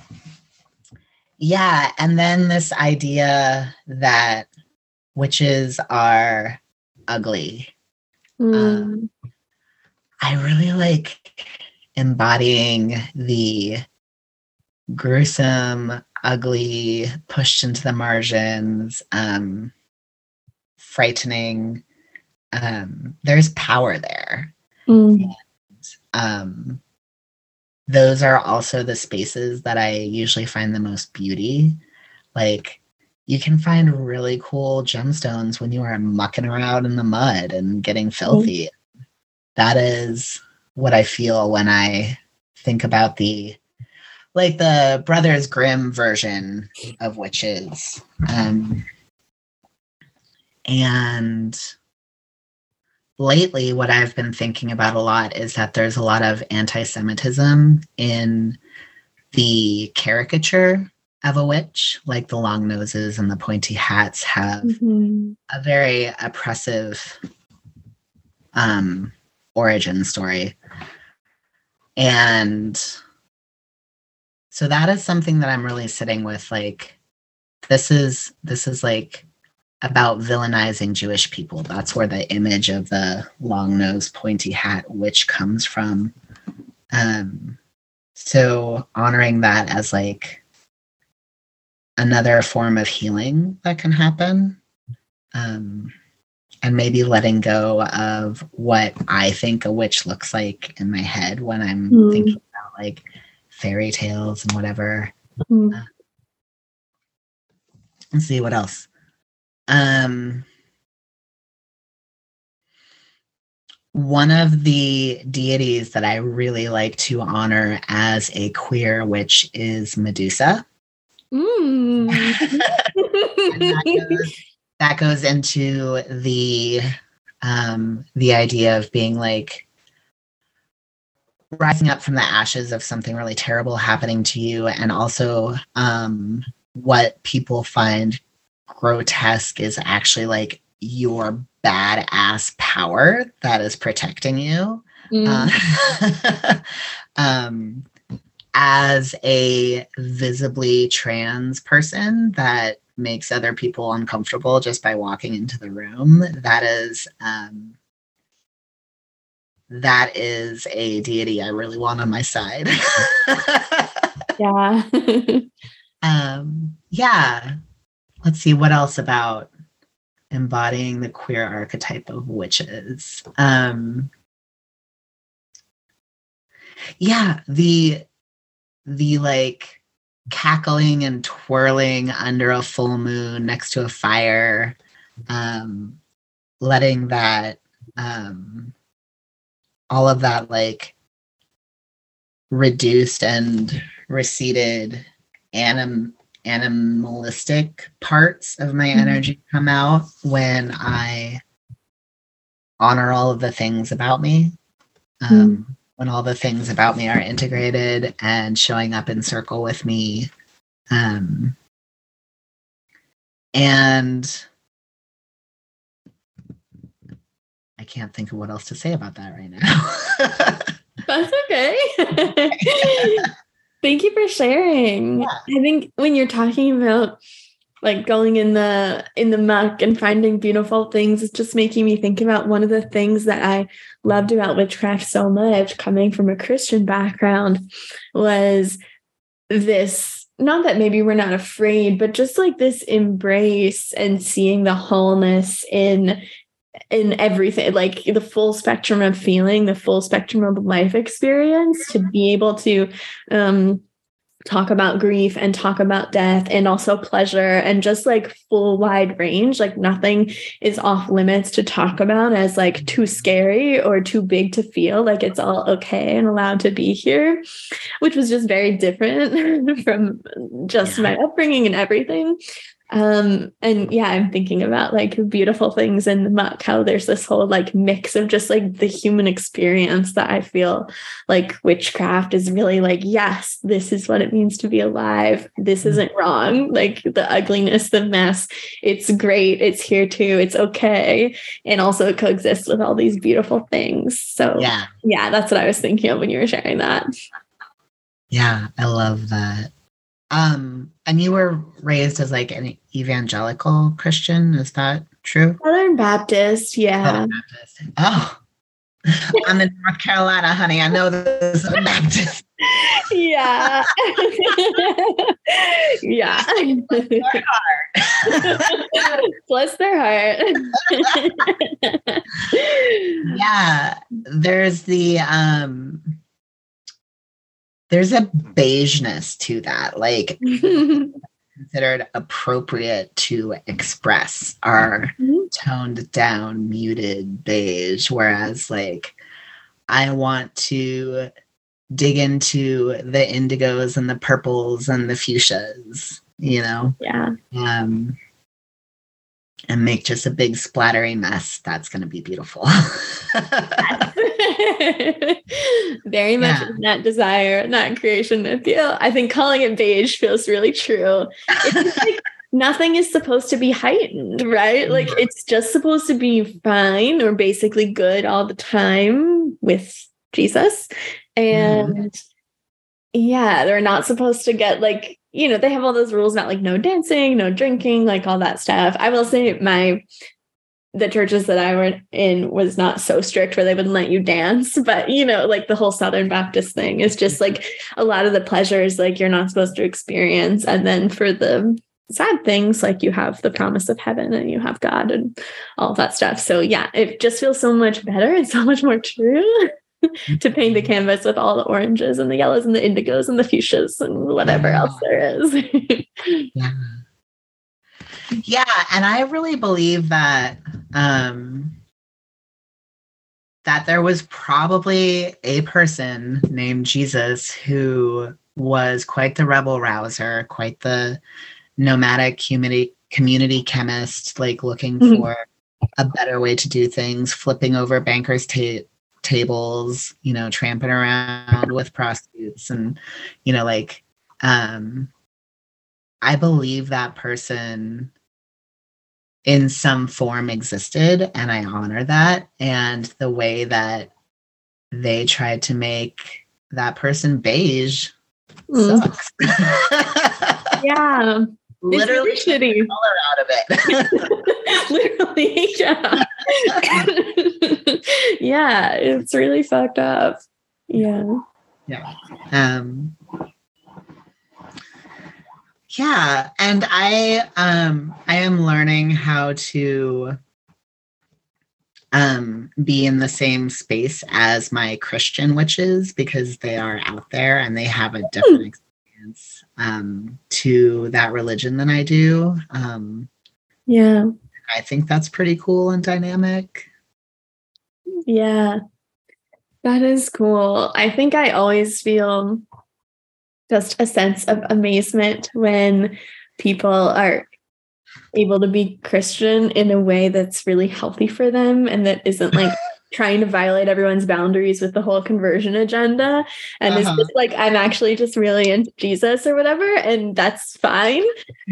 yeah. 1.38 1.92
And 1.98 2.20
then 2.20 2.50
this 2.50 2.74
idea 2.74 3.74
that 3.88 4.48
witches 5.16 5.80
are 5.90 6.60
ugly. 7.08 7.70
Mm. 8.42 8.56
Um, 8.56 9.10
I 10.22 10.36
really 10.44 10.74
like 10.74 11.18
embodying 11.96 12.96
the 13.16 13.78
gruesome 14.96 16.04
ugly, 16.24 17.08
pushed 17.28 17.64
into 17.64 17.82
the 17.82 17.94
margins, 17.94 19.02
um, 19.12 19.72
frightening. 20.78 21.84
Um, 22.54 23.16
there's 23.24 23.50
power 23.50 23.98
there. 23.98 24.54
Mm. 24.88 25.24
And, 25.24 25.36
um, 26.14 26.82
those 27.88 28.22
are 28.22 28.40
also 28.40 28.84
the 28.84 28.96
spaces 28.96 29.64
that 29.64 29.78
I 29.78 29.92
usually 29.92 30.46
find 30.46 30.76
the 30.76 30.80
most 30.80 31.12
beauty. 31.14 31.76
Like, 32.36 32.80
you 33.26 33.40
can 33.40 33.58
find 33.58 34.08
really 34.08 34.40
cool 34.44 34.84
gemstones 34.84 35.60
when 35.60 35.72
you 35.72 35.82
are 35.82 36.00
mucking 36.00 36.46
around 36.46 36.86
in 36.86 36.96
the 36.96 37.04
mud 37.04 37.52
and 37.52 37.84
getting 37.84 38.10
filthy. 38.10 38.66
Mm. 38.66 39.06
that 39.56 39.78
is 39.78 40.42
what 40.76 40.94
I 40.94 41.04
feel 41.04 41.52
when 41.52 41.68
I 41.68 42.18
think 42.56 42.84
about 42.84 43.18
the 43.18 43.56
like 44.36 44.58
the 44.58 45.04
Brothers 45.06 45.48
Grimm 45.48 45.92
version 45.92 46.70
of 47.00 47.18
witches. 47.18 48.02
Um, 48.30 48.86
and 50.66 51.60
lately, 53.18 53.74
what 53.74 53.90
I've 53.90 54.16
been 54.16 54.34
thinking 54.34 54.72
about 54.72 54.96
a 54.96 55.00
lot 55.02 55.36
is 55.36 55.56
that 55.56 55.74
there's 55.74 55.98
a 55.98 56.04
lot 56.04 56.22
of 56.22 56.44
anti 56.52 56.84
Semitism 56.84 57.82
in 57.98 58.58
the 59.34 59.92
caricature 59.96 60.90
of 61.26 61.36
a 61.38 61.46
witch, 61.46 62.00
like 62.06 62.28
the 62.30 62.38
long 62.38 62.68
noses 62.68 63.20
and 63.20 63.30
the 63.30 63.36
pointy 63.36 63.74
hats 63.74 64.24
have 64.24 64.64
Mhm. 64.64 65.36
a 65.52 65.62
very 65.62 66.06
oppressive 66.22 67.20
um 68.54 69.12
origin 69.54 70.04
story 70.04 70.56
and 71.96 73.00
so 74.50 74.68
that 74.68 74.90
is 74.90 75.04
something 75.04 75.40
that 75.40 75.50
i'm 75.50 75.66
really 75.66 75.88
sitting 75.88 76.24
with 76.24 76.50
like 76.52 76.98
this 77.70 77.92
is 77.92 78.34
this 78.44 78.68
is 78.68 78.84
like 78.84 79.26
about 79.82 80.20
villainizing 80.20 80.94
jewish 80.94 81.30
people 81.32 81.64
that's 81.64 81.96
where 81.96 82.08
the 82.08 82.30
image 82.34 82.70
of 82.70 82.90
the 82.90 83.26
long 83.40 83.78
nose 83.78 84.10
pointy 84.10 84.52
hat 84.52 84.90
witch 84.90 85.28
comes 85.28 85.66
from 85.66 86.14
um 86.92 87.58
so 88.16 88.88
honoring 88.96 89.42
that 89.42 89.70
as 89.74 89.94
like 89.94 90.44
another 91.98 92.42
form 92.42 92.78
of 92.78 92.88
healing 92.88 93.58
that 93.64 93.78
can 93.78 93.92
happen 93.92 94.60
um 95.34 95.92
and 96.62 96.76
maybe 96.76 97.04
letting 97.06 97.40
go 97.40 97.84
of 97.84 98.44
what 98.52 98.94
I 99.08 99.32
think 99.32 99.64
a 99.64 99.72
witch 99.72 100.06
looks 100.06 100.34
like 100.34 100.78
in 100.82 100.92
my 100.92 101.00
head 101.02 101.40
when 101.40 101.62
I'm 101.62 101.88
Hmm. 101.90 102.12
thinking 102.12 102.34
about 102.52 102.74
like 102.78 103.02
fairy 103.50 103.92
tales 103.92 104.44
and 104.44 104.54
whatever. 104.54 105.14
Mhm. 105.50 105.86
Let's 108.14 108.26
see 108.26 108.42
what 108.42 108.54
else. 108.54 108.88
Um, 109.68 110.46
one 113.94 114.32
of 114.32 114.64
the 114.64 115.22
deities 115.30 115.92
that 115.92 116.04
I 116.06 116.16
really 116.18 116.70
like 116.70 116.96
to 116.98 117.22
honor 117.22 117.80
as 117.88 118.32
a 118.34 118.50
queer 118.52 119.06
witch 119.06 119.50
is 119.54 119.98
Medusa. 119.98 120.66
Mm. 121.32 122.10
That 123.60 124.08
goes, 124.10 124.34
that 124.80 124.98
goes 124.98 125.24
into 125.24 126.02
the 126.10 126.82
um 127.44 128.04
the 128.16 128.34
idea 128.34 128.78
of 128.80 128.92
being 128.92 129.18
like 129.20 129.68
rising 131.52 131.90
up 131.90 132.02
from 132.02 132.16
the 132.16 132.22
ashes 132.22 132.72
of 132.72 132.84
something 132.84 133.16
really 133.16 133.36
terrible 133.36 133.76
happening 133.76 134.24
to 134.24 134.40
you 134.40 134.68
and 134.68 134.92
also 134.92 135.56
um 135.76 136.44
what 136.74 137.22
people 137.24 137.64
find 137.64 138.20
grotesque 138.68 139.60
is 139.60 139.80
actually 139.84 140.26
like 140.28 140.62
your 140.80 141.44
badass 141.64 142.56
power 142.58 143.26
that 143.42 143.62
is 143.62 143.76
protecting 143.76 144.38
you 144.38 144.84
Mm. 145.12 145.50
uh, 146.46 146.60
um, 147.18 147.84
as 148.54 149.16
a 149.24 149.88
visibly 149.98 150.88
trans 150.90 151.60
person 151.60 152.32
that 152.34 152.78
makes 152.98 153.32
other 153.32 153.54
people 153.54 153.94
uncomfortable 153.94 154.60
just 154.60 154.84
by 154.84 154.94
walking 154.94 155.34
into 155.34 155.58
the 155.58 155.72
room 155.72 156.24
that 156.44 156.64
is 156.64 157.08
um, 157.22 157.76
that 159.70 160.12
is 160.16 160.68
a 160.72 161.02
deity 161.02 161.42
i 161.42 161.48
really 161.48 161.78
want 161.78 162.02
on 162.02 162.10
my 162.10 162.22
side. 162.22 162.68
Yeah. 164.40 164.84
um, 166.02 166.78
yeah. 166.90 167.56
Let's 168.24 168.40
see 168.40 168.54
what 168.54 168.72
else 168.72 168.98
about 168.98 169.52
embodying 170.32 171.02
the 171.02 171.10
queer 171.10 171.46
archetype 171.46 172.10
of 172.10 172.30
witches? 172.30 173.22
Um, 173.38 174.10
yeah 176.98 177.42
the 177.48 178.04
the 178.86 179.18
like 179.18 179.82
cackling 180.30 181.04
and 181.04 181.24
twirling 181.24 182.10
under 182.12 182.52
a 182.52 182.62
full 182.62 182.98
moon 182.98 183.46
next 183.46 183.72
to 183.72 183.84
a 183.84 183.90
fire 183.90 184.78
um 185.28 186.00
letting 186.60 187.08
that 187.08 187.60
um 187.98 188.74
all 189.90 190.10
of 190.10 190.22
that 190.22 190.52
like 190.52 190.96
reduced 192.52 193.24
and 193.24 193.82
receded 194.10 195.06
anim 195.54 196.14
animalistic 196.46 197.90
parts 198.02 198.60
of 198.60 198.74
my 198.74 198.88
Mhm. 198.88 198.98
energy 198.98 199.42
come 199.52 199.68
out 199.70 200.06
when 200.24 200.72
i 200.76 201.34
honor 202.80 203.14
all 203.14 203.32
of 203.32 203.42
the 203.42 203.54
things 203.54 203.94
about 203.94 204.22
me. 204.22 204.54
Um, 205.22 205.78
when 205.98 206.10
all 206.10 206.24
the 206.24 206.36
things 206.36 206.70
about 206.70 206.98
me 206.98 207.10
are 207.10 207.20
integrated 207.20 208.16
and 208.20 208.58
showing 208.60 208.94
up 208.94 209.10
in 209.10 209.24
circle 209.24 209.64
with 209.64 209.86
me. 209.86 210.32
Um, 210.92 211.58
and 213.54 214.46
i 217.79 217.79
can't 217.90 218.14
think 218.14 218.32
of 218.32 218.38
what 218.38 218.50
else 218.50 218.66
to 218.66 218.76
say 218.76 218.94
about 218.94 219.16
that 219.16 219.34
right 219.34 219.50
now 219.50 220.66
That's 221.08 221.32
okay. 221.46 221.78
Thank 223.82 224.04
you 224.04 224.12
for 224.12 224.28
sharing. 224.28 225.22
Yeah. 225.22 225.28
I 225.28 225.62
think 225.62 225.92
when 225.96 226.16
you're 226.16 226.28
talking 226.28 226.82
about 226.82 227.18
like 227.82 228.06
going 228.06 228.36
in 228.36 228.54
the 228.54 229.06
in 229.16 229.30
the 229.30 229.38
muck 229.38 229.82
and 229.82 229.98
finding 229.98 230.40
beautiful 230.40 230.92
things, 230.92 231.24
it's 231.24 231.32
just 231.32 231.56
making 231.56 231.86
me 231.86 231.96
think 231.96 232.20
about 232.22 232.48
one 232.48 232.62
of 232.62 232.70
the 232.70 232.82
things 232.82 233.26
that 233.26 233.44
I 233.44 233.70
loved 234.04 234.32
about 234.32 234.58
witchcraft 234.58 235.08
so 235.08 235.30
much, 235.30 235.78
coming 235.78 236.12
from 236.12 236.30
a 236.30 236.36
Christian 236.36 236.86
background, 236.86 237.72
was 238.14 238.78
this 239.50 240.28
not 240.38 240.64
that 240.64 240.78
maybe 240.78 241.02
we're 241.02 241.16
not 241.16 241.34
afraid, 241.34 241.98
but 241.98 242.14
just 242.14 242.38
like 242.38 242.58
this 242.58 242.82
embrace 242.84 243.94
and 243.94 244.22
seeing 244.22 244.64
the 244.64 244.76
wholeness 244.76 245.66
in 245.72 246.22
in 246.90 247.20
everything 247.20 247.74
like 247.74 248.04
the 248.04 248.22
full 248.22 248.54
spectrum 248.54 249.02
of 249.02 249.18
feeling 249.18 249.66
the 249.66 249.76
full 249.76 250.02
spectrum 250.02 250.44
of 250.44 250.64
life 250.64 250.94
experience 250.94 251.88
to 251.88 252.00
be 252.00 252.32
able 252.32 252.54
to 252.56 252.88
um 253.32 253.82
talk 254.46 254.70
about 254.70 255.00
grief 255.00 255.38
and 255.38 255.54
talk 255.54 255.80
about 255.80 256.12
death 256.12 256.48
and 256.50 256.68
also 256.68 256.98
pleasure 256.98 257.58
and 257.58 257.84
just 257.84 258.06
like 258.06 258.36
full 258.50 258.78
wide 258.78 259.20
range. 259.20 259.60
Like 259.60 259.78
nothing 259.78 260.32
is 260.62 260.80
off 260.80 261.10
limits 261.10 261.52
to 261.52 261.64
talk 261.64 262.00
about 262.00 262.34
as 262.34 262.56
like 262.56 262.86
too 262.86 263.06
scary 263.06 263.82
or 263.82 264.00
too 264.00 264.22
big 264.22 264.54
to 264.54 264.64
feel 264.64 265.04
like 265.04 265.24
it's 265.24 265.40
all 265.40 265.70
okay 265.70 266.18
and 266.18 266.28
allowed 266.28 266.62
to 266.62 266.72
be 266.72 266.94
here 266.94 267.44
which 268.00 268.16
was 268.16 268.30
just 268.30 268.48
very 268.48 268.78
different 268.78 269.80
from 269.84 270.22
just 270.66 271.00
my 271.00 271.16
upbringing 271.18 271.66
and 271.66 271.76
everything 271.76 272.38
um 272.92 273.52
and 273.62 273.92
yeah 273.92 274.08
i'm 274.08 274.32
thinking 274.32 274.64
about 274.64 274.94
like 274.94 275.18
beautiful 275.30 275.72
things 275.72 276.08
in 276.08 276.24
the 276.24 276.30
muck 276.30 276.64
how 276.64 276.82
there's 276.82 277.06
this 277.06 277.26
whole 277.26 277.48
like 277.48 277.76
mix 277.76 278.16
of 278.16 278.28
just 278.28 278.50
like 278.50 278.78
the 278.78 278.88
human 278.88 279.28
experience 279.28 280.14
that 280.14 280.30
i 280.30 280.42
feel 280.42 280.90
like 281.28 281.56
witchcraft 281.64 282.34
is 282.34 282.52
really 282.52 282.82
like 282.82 283.02
yes 283.04 283.60
this 283.64 283.92
is 283.92 284.08
what 284.08 284.22
it 284.22 284.34
means 284.34 284.58
to 284.58 284.68
be 284.68 284.80
alive. 284.80 285.50
This 285.58 285.86
isn't 285.86 286.12
wrong. 286.18 286.72
Like 286.72 287.04
the 287.04 287.32
ugliness 287.32 287.90
the 287.90 288.06
mess 288.06 288.48
it's 288.82 289.12
great. 289.12 289.62
It's 289.62 289.82
here 289.82 290.08
too. 290.08 290.40
It's 290.40 290.56
okay. 290.56 291.36
And 291.66 291.82
also 291.82 292.08
it 292.08 292.18
coexists 292.18 292.68
with 292.68 292.82
all 292.82 292.96
these 292.96 293.20
beautiful 293.20 293.68
things. 293.72 294.20
So 294.20 294.56
yeah. 294.60 294.86
yeah 295.04 295.30
that's 295.30 295.52
what 295.52 295.60
i 295.60 295.68
was 295.68 295.80
thinking 295.80 296.10
of 296.10 296.20
when 296.20 296.30
you 296.30 296.40
were 296.40 296.48
sharing 296.48 296.78
that. 296.80 297.08
Yeah 298.30 298.68
i 298.78 298.86
love 298.86 299.30
that 299.30 299.72
um 300.32 300.92
and 301.06 301.22
you 301.22 301.32
were 301.32 301.60
raised 301.82 302.20
as 302.20 302.32
like 302.32 302.52
an 302.52 302.78
evangelical 302.96 303.94
christian 303.98 304.54
is 304.56 304.72
that 304.74 305.04
true? 305.24 305.58
Southern 305.64 305.96
baptist 305.96 306.78
yeah. 306.78 307.04
Southern 307.04 307.30
Baptist. 307.30 307.82
Oh, 307.98 308.40
I'm 309.48 309.62
in 309.62 309.76
North 309.86 310.00
Carolina, 310.00 310.54
honey. 310.54 310.82
I 310.82 310.88
know 310.88 311.10
this 311.10 311.64
is 311.64 311.70
Baptist. 311.72 312.46
yeah. 313.12 313.84
Yeah. 316.04 316.44
Bless 319.48 319.78
their 319.78 319.98
heart. 319.98 320.40
Yeah, 323.36 323.98
there's 324.12 324.84
the 324.84 325.20
um 325.20 326.02
there's 327.90 328.14
a 328.14 328.22
beigeness 328.22 329.38
to 329.40 329.62
that, 329.62 330.00
like 330.00 330.40
considered 331.60 332.08
appropriate 332.14 333.16
to 333.16 333.56
express 333.68 334.58
our 334.64 335.12
toned 335.52 336.12
down, 336.12 336.70
muted 336.70 337.44
beige, 337.44 338.10
whereas 338.10 338.70
like 338.70 339.16
I 339.90 340.12
want 340.12 340.56
to 340.56 341.30
dig 341.94 342.18
into 342.18 342.94
the 343.04 343.26
indigos 343.26 343.98
and 343.98 344.10
the 344.10 344.16
purples 344.16 344.88
and 344.88 345.10
the 345.10 345.16
fuchsias, 345.16 346.22
you 346.38 346.62
know? 346.62 346.96
Yeah. 347.00 347.32
Um, 347.56 348.18
and 349.68 349.84
make 349.84 350.06
just 350.06 350.26
a 350.26 350.32
big 350.32 350.54
splattery 350.54 351.18
mess. 351.18 351.60
That's 351.66 351.90
going 351.90 352.02
to 352.02 352.08
be 352.08 352.22
beautiful. 352.22 352.66
Very 356.06 356.38
much 356.38 356.60
Yeah. 356.60 356.70
that 356.82 357.04
desire, 357.04 357.68
that 357.68 358.00
creation 358.00 358.44
with 358.44 358.66
you. 358.66 358.80
I 358.80 359.12
think 359.12 359.32
calling 359.32 359.62
it 359.62 359.78
beige 359.78 360.16
feels 360.18 360.48
really 360.48 360.72
true. 360.72 361.28
It's 361.50 361.98
like 361.98 362.20
nothing 362.52 362.96
is 362.96 363.12
supposed 363.12 363.50
to 363.50 363.58
be 363.58 363.72
heightened, 363.72 364.42
right? 364.42 364.84
Mm-hmm. 364.84 364.94
Like 364.94 365.10
it's 365.18 365.44
just 365.44 365.72
supposed 365.72 366.08
to 366.08 366.14
be 366.14 366.44
fine 366.64 367.22
or 367.22 367.34
basically 367.34 367.92
good 367.92 368.26
all 368.26 368.46
the 368.46 368.56
time 368.56 369.58
with 369.62 369.94
Jesus. 370.34 370.88
Mm-hmm. 371.38 371.92
And 371.98 372.16
yeah, 373.14 373.66
they're 373.66 373.82
not 373.82 374.06
supposed 374.06 374.46
to 374.46 374.54
get 374.54 374.82
like, 374.82 375.19
you 375.32 375.48
know, 375.48 375.58
they 375.58 375.72
have 375.72 375.84
all 375.84 375.94
those 375.94 376.14
rules, 376.14 376.36
not 376.36 376.48
like 376.48 376.62
no 376.62 376.78
dancing, 376.78 377.38
no 377.38 377.52
drinking, 377.52 378.06
like 378.06 378.26
all 378.26 378.40
that 378.40 378.60
stuff. 378.60 378.96
I 379.00 379.10
will 379.10 379.26
say 379.26 379.58
my 379.60 380.04
the 380.94 381.08
churches 381.08 381.46
that 381.46 381.60
I 381.60 381.76
were 381.76 382.02
in 382.12 382.50
was 382.50 382.76
not 382.76 383.00
so 383.00 383.22
strict 383.22 383.56
where 383.56 383.64
they 383.64 383.76
wouldn't 383.76 383.94
let 383.94 384.10
you 384.10 384.22
dance, 384.22 384.78
but 384.86 385.10
you 385.10 385.26
know, 385.26 385.46
like 385.46 385.68
the 385.68 385.76
whole 385.76 385.92
Southern 385.92 386.28
Baptist 386.28 386.74
thing 386.74 387.00
is 387.02 387.16
just 387.16 387.40
mm-hmm. 387.40 387.54
like 387.54 387.66
a 387.98 388.04
lot 388.04 388.26
of 388.26 388.34
the 388.34 388.42
pleasures 388.42 388.98
like 388.98 389.20
you're 389.20 389.30
not 389.30 389.50
supposed 389.50 389.76
to 389.76 389.84
experience. 389.84 390.66
And 390.66 390.86
then 390.88 391.10
for 391.10 391.32
the 391.32 391.78
sad 392.12 392.44
things, 392.44 392.82
like 392.82 393.04
you 393.04 393.12
have 393.12 393.42
the 393.44 393.52
promise 393.52 393.88
of 393.88 394.00
heaven 394.00 394.34
and 394.34 394.50
you 394.50 394.60
have 394.60 394.80
God 394.80 395.12
and 395.12 395.38
all 395.78 395.94
that 395.94 396.16
stuff. 396.16 396.40
So 396.40 396.60
yeah, 396.60 396.90
it 396.94 397.20
just 397.20 397.40
feels 397.40 397.60
so 397.60 397.72
much 397.72 398.04
better 398.04 398.34
and 398.34 398.48
so 398.48 398.66
much 398.66 398.84
more 398.84 398.98
true 398.98 399.44
to 400.40 400.50
paint 400.52 400.76
the 400.76 400.82
canvas 400.82 401.26
with 401.26 401.38
all 401.38 401.56
the 401.58 401.64
oranges 401.64 402.20
and 402.20 402.32
the 402.32 402.36
yellows 402.38 402.66
and 402.66 402.76
the 402.76 402.80
indigos 402.82 403.28
and 403.28 403.38
the 403.38 403.44
fuchsias 403.44 404.00
and 404.00 404.18
whatever 404.28 404.68
Yeah. 404.70 404.80
else 404.80 404.94
there 405.02 405.20
is. 405.42 405.54
yeah. 406.56 406.72
Yeah, 408.44 408.66
and 408.94 409.06
I 409.06 409.22
really 409.22 409.56
believe 409.56 410.10
that 410.10 410.58
um 410.94 411.72
that 413.66 413.86
there 413.86 414.02
was 414.02 414.22
probably 414.24 415.36
a 415.44 415.62
person 415.64 416.42
named 416.50 416.86
Jesus 416.86 417.52
who 417.52 418.34
was 418.56 419.04
quite 419.06 419.36
the 419.36 419.46
rebel 419.46 419.80
rouser, 419.82 420.46
quite 420.50 420.80
the 420.80 421.20
nomadic 421.78 422.40
community 422.40 422.94
community 423.12 423.64
chemist, 423.64 424.40
like 424.40 424.64
looking 424.64 425.00
Mhm. 425.00 425.18
for 425.18 425.36
a 425.98 426.06
better 426.06 426.40
way 426.40 426.56
to 426.56 426.70
do 426.70 426.88
things, 426.88 427.34
flipping 427.34 427.76
over 427.76 428.00
bankers' 428.00 428.46
ta- 428.46 428.84
tables, 429.30 430.16
you 430.24 430.34
know, 430.34 430.50
tramping 430.50 430.90
around 430.90 431.72
with 431.72 431.94
prostitutes, 431.94 432.70
and 432.70 433.00
you 433.44 433.54
know, 433.54 433.64
like, 433.64 434.04
um, 434.42 435.12
I 436.22 436.36
believe 436.36 436.90
that 436.90 437.16
person 437.16 438.12
in 439.46 439.70
some 439.70 440.08
form 440.08 440.50
existed, 440.50 441.32
and 441.36 441.52
I 441.52 441.64
honor 441.64 442.04
that, 442.04 442.50
and 442.60 443.06
the 443.20 443.30
way 443.30 443.66
that 443.66 444.12
they 444.92 445.26
tried 445.26 445.62
to 445.64 445.76
make 445.76 446.48
that 446.72 446.96
person 446.96 447.38
beige 447.38 448.10
Mm. 448.70 449.00
sucks. 449.02 449.32
yeah. 450.84 451.46
Literally 451.82 452.32
it's 452.32 452.46
really 452.46 452.74
shitty. 452.74 452.88
color 452.88 453.16
out 453.32 453.40
of 453.40 453.48
it. 453.50 453.66
Literally, 454.90 455.76
yeah. 455.78 456.24
yeah, 458.42 458.94
it's 458.96 459.34
really 459.34 459.64
fucked 459.64 459.98
up. 459.98 460.40
Yeah. 460.88 461.40
yeah. 461.88 462.14
Um 462.52 463.16
yeah, 465.92 466.50
and 466.60 466.86
I 466.90 467.50
um 467.56 468.14
I 468.28 468.36
am 468.38 468.62
learning 468.62 469.12
how 469.12 469.54
to 469.54 470.38
um 472.12 472.72
be 472.84 473.06
in 473.06 473.20
the 473.20 473.30
same 473.30 473.70
space 473.70 474.24
as 474.30 474.72
my 474.72 474.98
Christian 474.98 475.56
witches 475.56 476.12
because 476.12 476.58
they 476.58 476.78
are 476.78 477.00
out 477.06 477.30
there 477.32 477.58
and 477.60 477.78
they 477.78 477.86
have 477.86 478.16
a 478.16 478.24
different 478.32 478.66
experience 478.66 478.89
um 479.80 480.38
to 480.50 481.10
that 481.10 481.32
religion 481.32 481.78
than 481.78 481.90
I 481.90 482.04
do. 482.04 482.56
Um 482.70 483.28
Yeah. 483.88 484.30
I 484.76 484.82
think 484.82 485.08
that's 485.08 485.30
pretty 485.30 485.56
cool 485.56 485.90
and 485.90 486.04
dynamic. 486.04 486.90
Yeah. 488.26 488.80
That 489.84 490.04
is 490.04 490.30
cool. 490.30 490.92
I 490.94 491.10
think 491.10 491.34
I 491.34 491.52
always 491.52 492.02
feel 492.02 492.62
just 493.70 494.00
a 494.00 494.06
sense 494.06 494.46
of 494.46 494.62
amazement 494.70 495.50
when 495.54 496.18
people 496.60 496.92
are 496.92 497.48
able 498.36 498.60
to 498.60 498.68
be 498.68 499.00
Christian 499.04 499.72
in 499.72 499.92
a 499.92 500.00
way 500.00 500.30
that's 500.30 500.68
really 500.68 500.88
healthy 500.88 501.28
for 501.28 501.50
them 501.50 501.88
and 501.88 502.06
that 502.06 502.22
isn't 502.26 502.54
like 502.54 502.74
trying 503.12 503.40
to 503.40 503.46
violate 503.46 503.88
everyone's 503.88 504.26
boundaries 504.26 504.82
with 504.82 504.94
the 504.94 505.02
whole 505.02 505.22
conversion 505.22 505.76
agenda. 505.76 506.46
And 506.80 506.96
it's 506.98 507.08
Uh-huh. 507.08 507.18
just 507.18 507.32
like, 507.36 507.54
I'm 507.58 507.76
actually 507.76 508.16
just 508.16 508.36
really 508.36 508.70
into 508.70 508.92
Jesus 508.98 509.48
or 509.48 509.56
whatever, 509.56 509.84
and 509.98 510.36
that's 510.36 510.78
fine. 510.78 511.24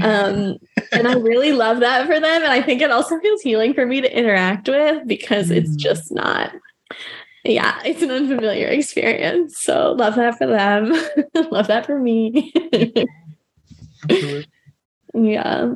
Um, 0.01 0.57
and 0.93 1.07
I 1.07 1.13
really 1.13 1.51
love 1.51 1.79
that 1.81 2.07
for 2.07 2.19
them. 2.19 2.43
And 2.43 2.51
I 2.51 2.61
think 2.61 2.81
it 2.81 2.91
also 2.91 3.19
feels 3.19 3.41
healing 3.41 3.73
for 3.73 3.85
me 3.85 4.01
to 4.01 4.17
interact 4.17 4.67
with 4.67 5.07
because 5.07 5.51
it's 5.51 5.71
Mhm. 5.75 5.79
just 5.79 6.11
not, 6.11 6.53
yeah, 7.43 7.79
it's 7.85 8.01
an 8.01 8.09
unfamiliar 8.11 8.67
experience. 8.67 9.59
So 9.59 9.91
love 9.93 10.15
that 10.15 10.37
for 10.37 10.47
them. 10.47 10.91
love 11.51 11.67
that 11.67 11.85
for 11.85 11.99
me. 11.99 12.51
Yeah. 15.13 15.73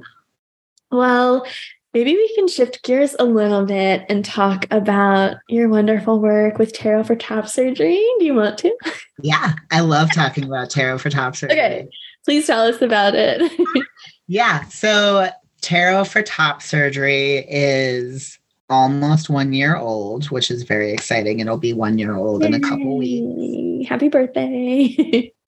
Well, 0.92 1.46
maybe 1.94 2.14
we 2.14 2.34
can 2.36 2.48
shift 2.48 2.84
gears 2.84 3.16
a 3.20 3.26
little 3.26 3.66
bit 3.66 4.06
and 4.10 4.24
talk 4.24 4.66
about 4.72 5.38
your 5.50 5.70
wonderful 5.70 6.20
work 6.20 6.58
with 6.58 6.74
Tarot 6.74 7.04
for 7.04 7.16
Top 7.16 7.48
Surgery. 7.48 8.02
Do 8.20 8.26
you 8.26 8.34
want 8.34 8.58
to? 8.60 8.76
Yeah, 9.22 9.54
I 9.72 9.82
love 9.82 10.14
talking 10.14 10.44
about 10.46 10.70
tarot 10.70 11.00
for 11.00 11.10
top 11.10 11.36
surgery. 11.38 11.60
Okay. 11.60 11.90
Please 12.26 12.48
tell 12.48 12.62
us 12.62 12.82
about 12.82 13.16
it. 13.16 13.52
Yeah. 14.28 14.64
So 14.70 15.30
Tarot 15.62 16.06
for 16.06 16.22
Top 16.22 16.62
Surgery 16.62 17.46
is 17.50 18.40
almost 18.70 19.30
one 19.30 19.52
year 19.52 19.76
old, 19.76 20.32
which 20.32 20.50
is 20.50 20.64
very 20.64 20.94
exciting. 20.94 21.42
It'll 21.42 21.58
be 21.58 21.74
one 21.74 21.98
year 21.98 22.16
old 22.16 22.42
in 22.42 22.54
a 22.54 22.60
couple 22.62 22.98
weeks. 22.98 23.90
Happy 23.90 24.08
birthday. 24.08 25.34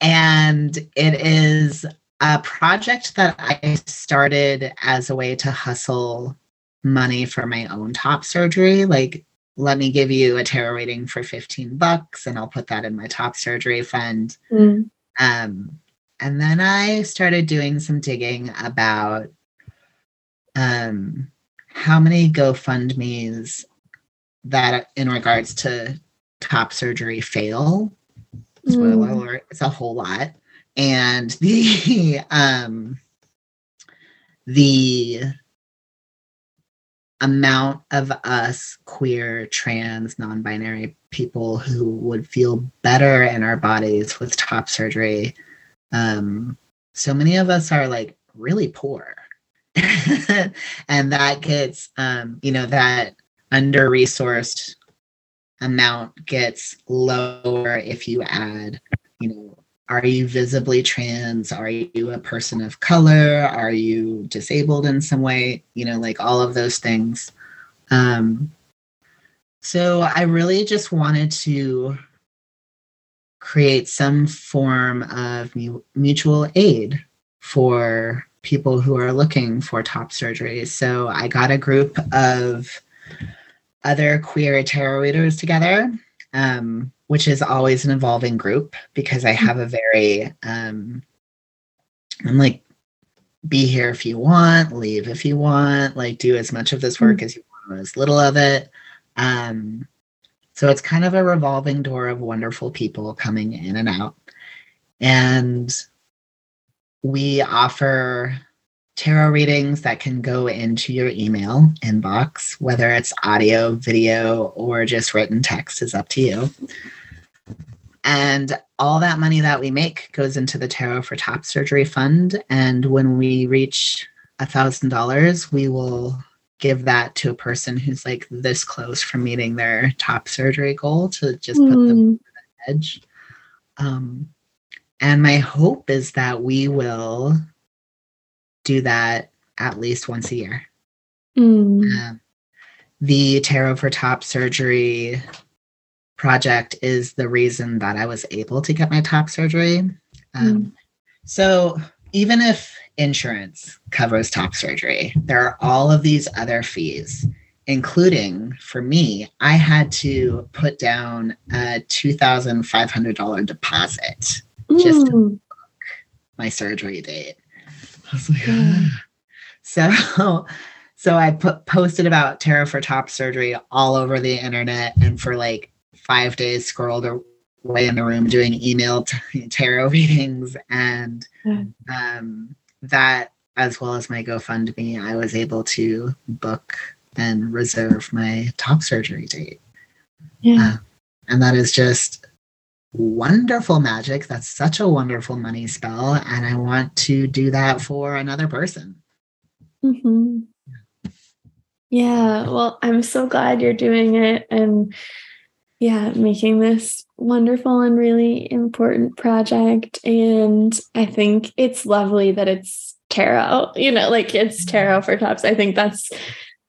And 0.00 0.76
it 0.96 1.14
is 1.24 1.86
a 2.22 2.38
project 2.38 3.16
that 3.16 3.34
I 3.38 3.74
started 3.86 4.72
as 4.80 5.10
a 5.10 5.16
way 5.16 5.34
to 5.36 5.50
hustle 5.50 6.36
money 6.84 7.24
for 7.24 7.46
my 7.46 7.66
own 7.66 7.92
top 7.92 8.24
surgery. 8.24 8.84
Like, 8.84 9.24
let 9.56 9.76
me 9.76 9.90
give 9.90 10.10
you 10.10 10.38
a 10.38 10.44
tarot 10.44 10.74
reading 10.74 11.06
for 11.06 11.22
15 11.24 11.76
bucks 11.76 12.26
and 12.26 12.38
I'll 12.38 12.46
put 12.48 12.68
that 12.68 12.84
in 12.84 12.96
my 12.96 13.08
top 13.08 13.36
surgery 13.36 13.82
fund. 13.82 14.38
Mm. 14.52 14.88
Um, 15.18 15.80
and 16.20 16.40
then 16.40 16.60
I 16.60 17.02
started 17.02 17.46
doing 17.46 17.80
some 17.80 18.00
digging 18.00 18.52
about 18.62 19.26
um, 20.54 21.30
how 21.66 21.98
many 21.98 22.30
GoFundMe's 22.30 23.64
that, 24.44 24.88
in 24.96 25.08
regards 25.10 25.54
to 25.56 26.00
top 26.40 26.72
surgery, 26.72 27.20
fail. 27.20 27.92
Spoiler 28.68 29.08
Mm. 29.08 29.12
alert: 29.12 29.46
it's 29.50 29.60
a 29.60 29.68
whole 29.68 29.94
lot, 29.94 30.30
and 30.76 31.30
the 31.40 32.20
um, 32.30 32.98
the 34.46 35.22
amount 37.20 37.82
of 37.92 38.10
us 38.24 38.78
queer, 38.84 39.46
trans, 39.46 40.18
non-binary 40.18 40.96
people 41.10 41.56
who 41.56 41.88
would 41.88 42.26
feel 42.26 42.56
better 42.82 43.22
in 43.22 43.44
our 43.44 43.56
bodies 43.56 44.18
with 44.18 44.36
top 44.36 44.68
surgery 44.68 45.34
um 45.92 46.56
so 46.94 47.14
many 47.14 47.36
of 47.36 47.48
us 47.48 47.70
are 47.72 47.88
like 47.88 48.16
really 48.34 48.68
poor. 48.68 49.14
And 50.88 51.12
that 51.12 51.40
gets 51.40 51.90
um 51.96 52.38
you 52.42 52.52
know 52.52 52.66
that 52.66 53.14
under 53.50 53.88
resourced 53.88 54.76
amount 55.60 56.26
gets 56.26 56.76
lower 56.88 57.76
if 57.78 58.08
you 58.08 58.22
add 58.22 58.80
you 59.20 59.28
know 59.28 59.61
are 59.88 60.06
you 60.06 60.26
visibly 60.26 60.82
trans? 60.82 61.52
Are 61.52 61.68
you 61.68 62.10
a 62.10 62.18
person 62.18 62.60
of 62.62 62.80
color? 62.80 63.48
Are 63.50 63.72
you 63.72 64.24
disabled 64.28 64.86
in 64.86 65.00
some 65.00 65.22
way? 65.22 65.62
You 65.74 65.84
know 65.84 65.98
like 65.98 66.20
all 66.20 66.40
of 66.40 66.54
those 66.54 66.78
things. 66.78 67.32
Um 67.90 68.52
so 69.64 70.00
i 70.00 70.22
really 70.22 70.64
just 70.64 70.90
wanted 70.90 71.30
to 71.30 71.96
create 73.38 73.88
some 73.88 74.26
form 74.26 75.02
of 75.04 75.54
mu- 75.54 75.82
mutual 75.94 76.48
aid 76.54 77.04
for 77.40 78.24
people 78.42 78.80
who 78.80 78.96
are 78.96 79.12
looking 79.12 79.60
for 79.60 79.82
top 79.82 80.12
surgery. 80.12 80.64
So 80.64 81.08
I 81.08 81.28
got 81.28 81.50
a 81.50 81.58
group 81.58 81.98
of 82.12 82.80
other 83.84 84.20
queer 84.20 84.62
tarot 84.62 85.00
readers 85.00 85.36
together, 85.36 85.92
um, 86.32 86.92
which 87.12 87.28
is 87.28 87.42
always 87.42 87.84
an 87.84 87.90
evolving 87.90 88.38
group 88.38 88.74
because 88.94 89.26
I 89.26 89.32
have 89.32 89.58
a 89.58 89.66
very, 89.66 90.32
um, 90.44 91.02
I'm 92.24 92.38
like, 92.38 92.64
be 93.46 93.66
here 93.66 93.90
if 93.90 94.06
you 94.06 94.16
want, 94.16 94.72
leave 94.72 95.06
if 95.06 95.22
you 95.22 95.36
want, 95.36 95.94
like 95.94 96.16
do 96.16 96.36
as 96.36 96.54
much 96.54 96.72
of 96.72 96.80
this 96.80 97.02
work 97.02 97.18
mm-hmm. 97.18 97.26
as 97.26 97.36
you 97.36 97.44
want, 97.50 97.78
or 97.78 97.82
as 97.82 97.98
little 97.98 98.18
of 98.18 98.38
it. 98.38 98.70
Um, 99.18 99.86
so 100.54 100.70
it's 100.70 100.80
kind 100.80 101.04
of 101.04 101.12
a 101.12 101.22
revolving 101.22 101.82
door 101.82 102.08
of 102.08 102.22
wonderful 102.22 102.70
people 102.70 103.12
coming 103.12 103.52
in 103.52 103.76
and 103.76 103.90
out. 103.90 104.14
And 104.98 105.70
we 107.02 107.42
offer 107.42 108.40
tarot 108.96 109.32
readings 109.32 109.82
that 109.82 110.00
can 110.00 110.22
go 110.22 110.46
into 110.46 110.94
your 110.94 111.08
email 111.08 111.70
inbox, 111.82 112.54
whether 112.54 112.88
it's 112.88 113.12
audio, 113.22 113.74
video, 113.74 114.44
or 114.56 114.86
just 114.86 115.12
written 115.12 115.42
text 115.42 115.82
is 115.82 115.92
up 115.92 116.08
to 116.08 116.22
you. 116.22 116.50
And 118.04 118.58
all 118.78 118.98
that 119.00 119.20
money 119.20 119.40
that 119.40 119.60
we 119.60 119.70
make 119.70 120.10
goes 120.12 120.36
into 120.36 120.58
the 120.58 120.68
Tarot 120.68 121.02
for 121.02 121.16
Top 121.16 121.44
Surgery 121.44 121.84
Fund. 121.84 122.42
And 122.50 122.86
when 122.86 123.16
we 123.16 123.46
reach 123.46 124.08
a 124.38 124.46
thousand 124.46 124.88
dollars, 124.88 125.52
we 125.52 125.68
will 125.68 126.18
give 126.58 126.84
that 126.84 127.14
to 127.16 127.30
a 127.30 127.34
person 127.34 127.76
who's 127.76 128.04
like 128.04 128.26
this 128.30 128.64
close 128.64 129.02
from 129.02 129.24
meeting 129.24 129.56
their 129.56 129.92
top 129.98 130.28
surgery 130.28 130.74
goal 130.74 131.08
to 131.08 131.36
just 131.38 131.60
mm. 131.60 131.68
put 131.68 131.88
them 131.88 131.90
on 131.90 132.04
hmm. 132.04 132.12
the 132.12 132.72
edge. 132.72 133.02
Um, 133.78 134.28
and 135.00 135.22
my 135.22 135.38
hope 135.38 135.90
is 135.90 136.12
that 136.12 136.42
we 136.42 136.68
will 136.68 137.36
do 138.64 138.80
that 138.82 139.32
at 139.58 139.80
least 139.80 140.08
once 140.08 140.30
a 140.30 140.36
year. 140.36 140.62
Mm. 141.36 141.82
Um, 141.82 142.20
the 143.00 143.40
Tarot 143.40 143.76
for 143.76 143.90
Top 143.90 144.22
Surgery 144.22 145.20
project 146.22 146.76
is 146.82 147.14
the 147.14 147.28
reason 147.28 147.80
that 147.80 147.96
I 147.96 148.06
was 148.06 148.24
able 148.30 148.62
to 148.62 148.72
get 148.72 148.92
my 148.92 149.00
top 149.00 149.28
surgery. 149.28 149.78
Um, 150.34 150.56
mm. 150.56 150.72
So 151.24 151.76
even 152.12 152.40
if 152.40 152.78
insurance 152.96 153.80
covers 153.90 154.30
top 154.30 154.54
surgery, 154.54 155.12
there 155.16 155.44
are 155.44 155.58
all 155.60 155.90
of 155.90 156.02
these 156.02 156.28
other 156.36 156.62
fees, 156.62 157.26
including 157.66 158.52
for 158.60 158.80
me, 158.80 159.32
I 159.40 159.54
had 159.54 159.90
to 159.92 160.48
put 160.52 160.78
down 160.78 161.36
a 161.50 161.82
$2,500 161.88 163.46
deposit 163.46 164.42
just 164.78 165.06
to 165.06 165.30
book 165.30 165.40
my 166.38 166.48
surgery 166.48 167.00
date. 167.00 167.34
I 167.66 168.14
was 168.14 168.30
like, 168.30 168.42
mm. 168.42 168.88
so 169.62 170.46
so 170.94 171.16
I 171.16 171.32
put 171.32 171.66
posted 171.66 172.06
about 172.06 172.38
tarot 172.38 172.66
for 172.66 172.80
top 172.80 173.10
surgery 173.10 173.56
all 173.72 173.96
over 173.96 174.20
the 174.20 174.38
internet 174.38 174.96
and 175.02 175.20
for 175.20 175.36
like 175.36 175.71
five 176.02 176.36
days 176.36 176.66
scrolled 176.66 177.06
away 177.64 177.86
in 177.86 177.94
the 177.94 178.04
room 178.04 178.26
doing 178.26 178.54
email 178.62 179.04
t- 179.04 179.48
tarot 179.50 179.88
readings. 179.88 180.56
And 180.68 181.26
mm. 181.44 181.72
um, 181.88 182.54
that 182.82 183.32
as 183.56 183.80
well 183.80 183.94
as 183.94 184.08
my 184.08 184.22
gofundme 184.22 185.00
i 185.00 185.14
was 185.14 185.34
able 185.34 185.62
to 185.62 186.14
book 186.26 186.74
and 187.16 187.52
reserve 187.52 188.10
my 188.12 188.48
top 188.56 188.82
surgery 188.82 189.26
date. 189.26 189.60
Yeah. 190.40 190.74
Uh, 190.74 190.76
and 191.28 191.42
that 191.42 191.54
is 191.54 191.70
just 191.70 192.26
wonderful 192.94 193.80
magic. 193.80 194.26
That's 194.26 194.48
such 194.48 194.80
a 194.80 194.88
wonderful 194.88 195.36
money 195.36 195.66
spell. 195.66 196.14
And 196.14 196.46
i 196.46 196.54
want 196.56 196.96
to 196.96 197.26
do 197.26 197.50
that 197.50 197.80
for 197.80 198.16
another 198.16 198.48
person. 198.48 198.96
Mm-hmm. 199.84 200.40
yeah. 201.90 202.44
Well 202.44 202.78
i'm 202.82 203.02
so 203.02 203.26
glad 203.26 203.60
you're 203.60 203.74
doing 203.74 204.14
it. 204.14 204.46
And 204.50 204.94
yeah, 205.82 206.12
making 206.14 206.60
this 206.60 207.04
wonderful 207.16 207.80
and 207.80 207.98
really 207.98 208.46
important 208.52 209.16
project. 209.16 209.98
And 210.04 210.78
I 210.94 211.06
think 211.06 211.52
it's 211.56 211.84
lovely 211.84 212.30
that 212.30 212.46
it's 212.46 212.94
tarot, 213.10 213.72
you 213.74 213.90
know, 213.90 214.08
like 214.08 214.32
it's 214.32 214.64
tarot 214.64 215.02
for 215.02 215.16
tops. 215.16 215.44
I 215.44 215.56
think 215.56 215.74
that's 215.74 216.08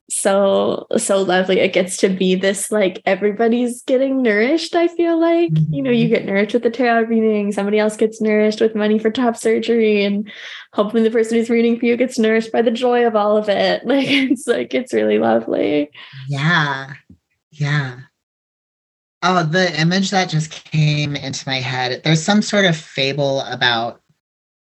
so 0.09 0.87
so 0.97 1.21
lovely 1.21 1.59
it 1.59 1.73
gets 1.73 1.97
to 1.97 2.09
be 2.09 2.33
this 2.35 2.71
like 2.71 3.01
everybody's 3.05 3.81
getting 3.83 4.21
nourished 4.21 4.75
i 4.75 4.87
feel 4.87 5.19
like 5.19 5.49
you 5.71 5.81
know 5.81 5.89
you 5.89 6.05
mm-hmm. 6.05 6.13
get 6.13 6.25
nourished 6.25 6.53
with 6.53 6.61
the 6.61 6.69
tarot 6.69 7.05
reading 7.05 7.51
somebody 7.51 7.79
else 7.79 7.97
gets 7.97 8.21
nourished 8.21 8.61
with 8.61 8.75
money 8.75 8.99
for 8.99 9.09
top 9.09 9.35
surgery 9.35 10.03
and 10.03 10.31
hopefully 10.73 11.01
the 11.01 11.09
person 11.09 11.35
who's 11.35 11.49
reading 11.49 11.79
for 11.79 11.85
you 11.85 11.97
gets 11.97 12.19
nourished 12.19 12.51
by 12.51 12.61
the 12.61 12.69
joy 12.69 13.07
of 13.07 13.15
all 13.15 13.37
of 13.37 13.49
it 13.49 13.83
like 13.87 14.07
it's 14.07 14.45
like 14.45 14.75
it's 14.75 14.93
really 14.93 15.17
lovely 15.17 15.89
yeah 16.27 16.93
yeah 17.49 17.95
Oh, 19.25 19.41
the 19.43 19.79
image 19.79 20.11
that 20.11 20.29
just 20.29 20.51
came 20.51 21.15
into 21.15 21.47
my 21.47 21.61
head. 21.61 22.03
There's 22.03 22.21
some 22.21 22.41
sort 22.43 22.65
of 22.65 22.77
fable 22.77 23.41
about 23.41 24.02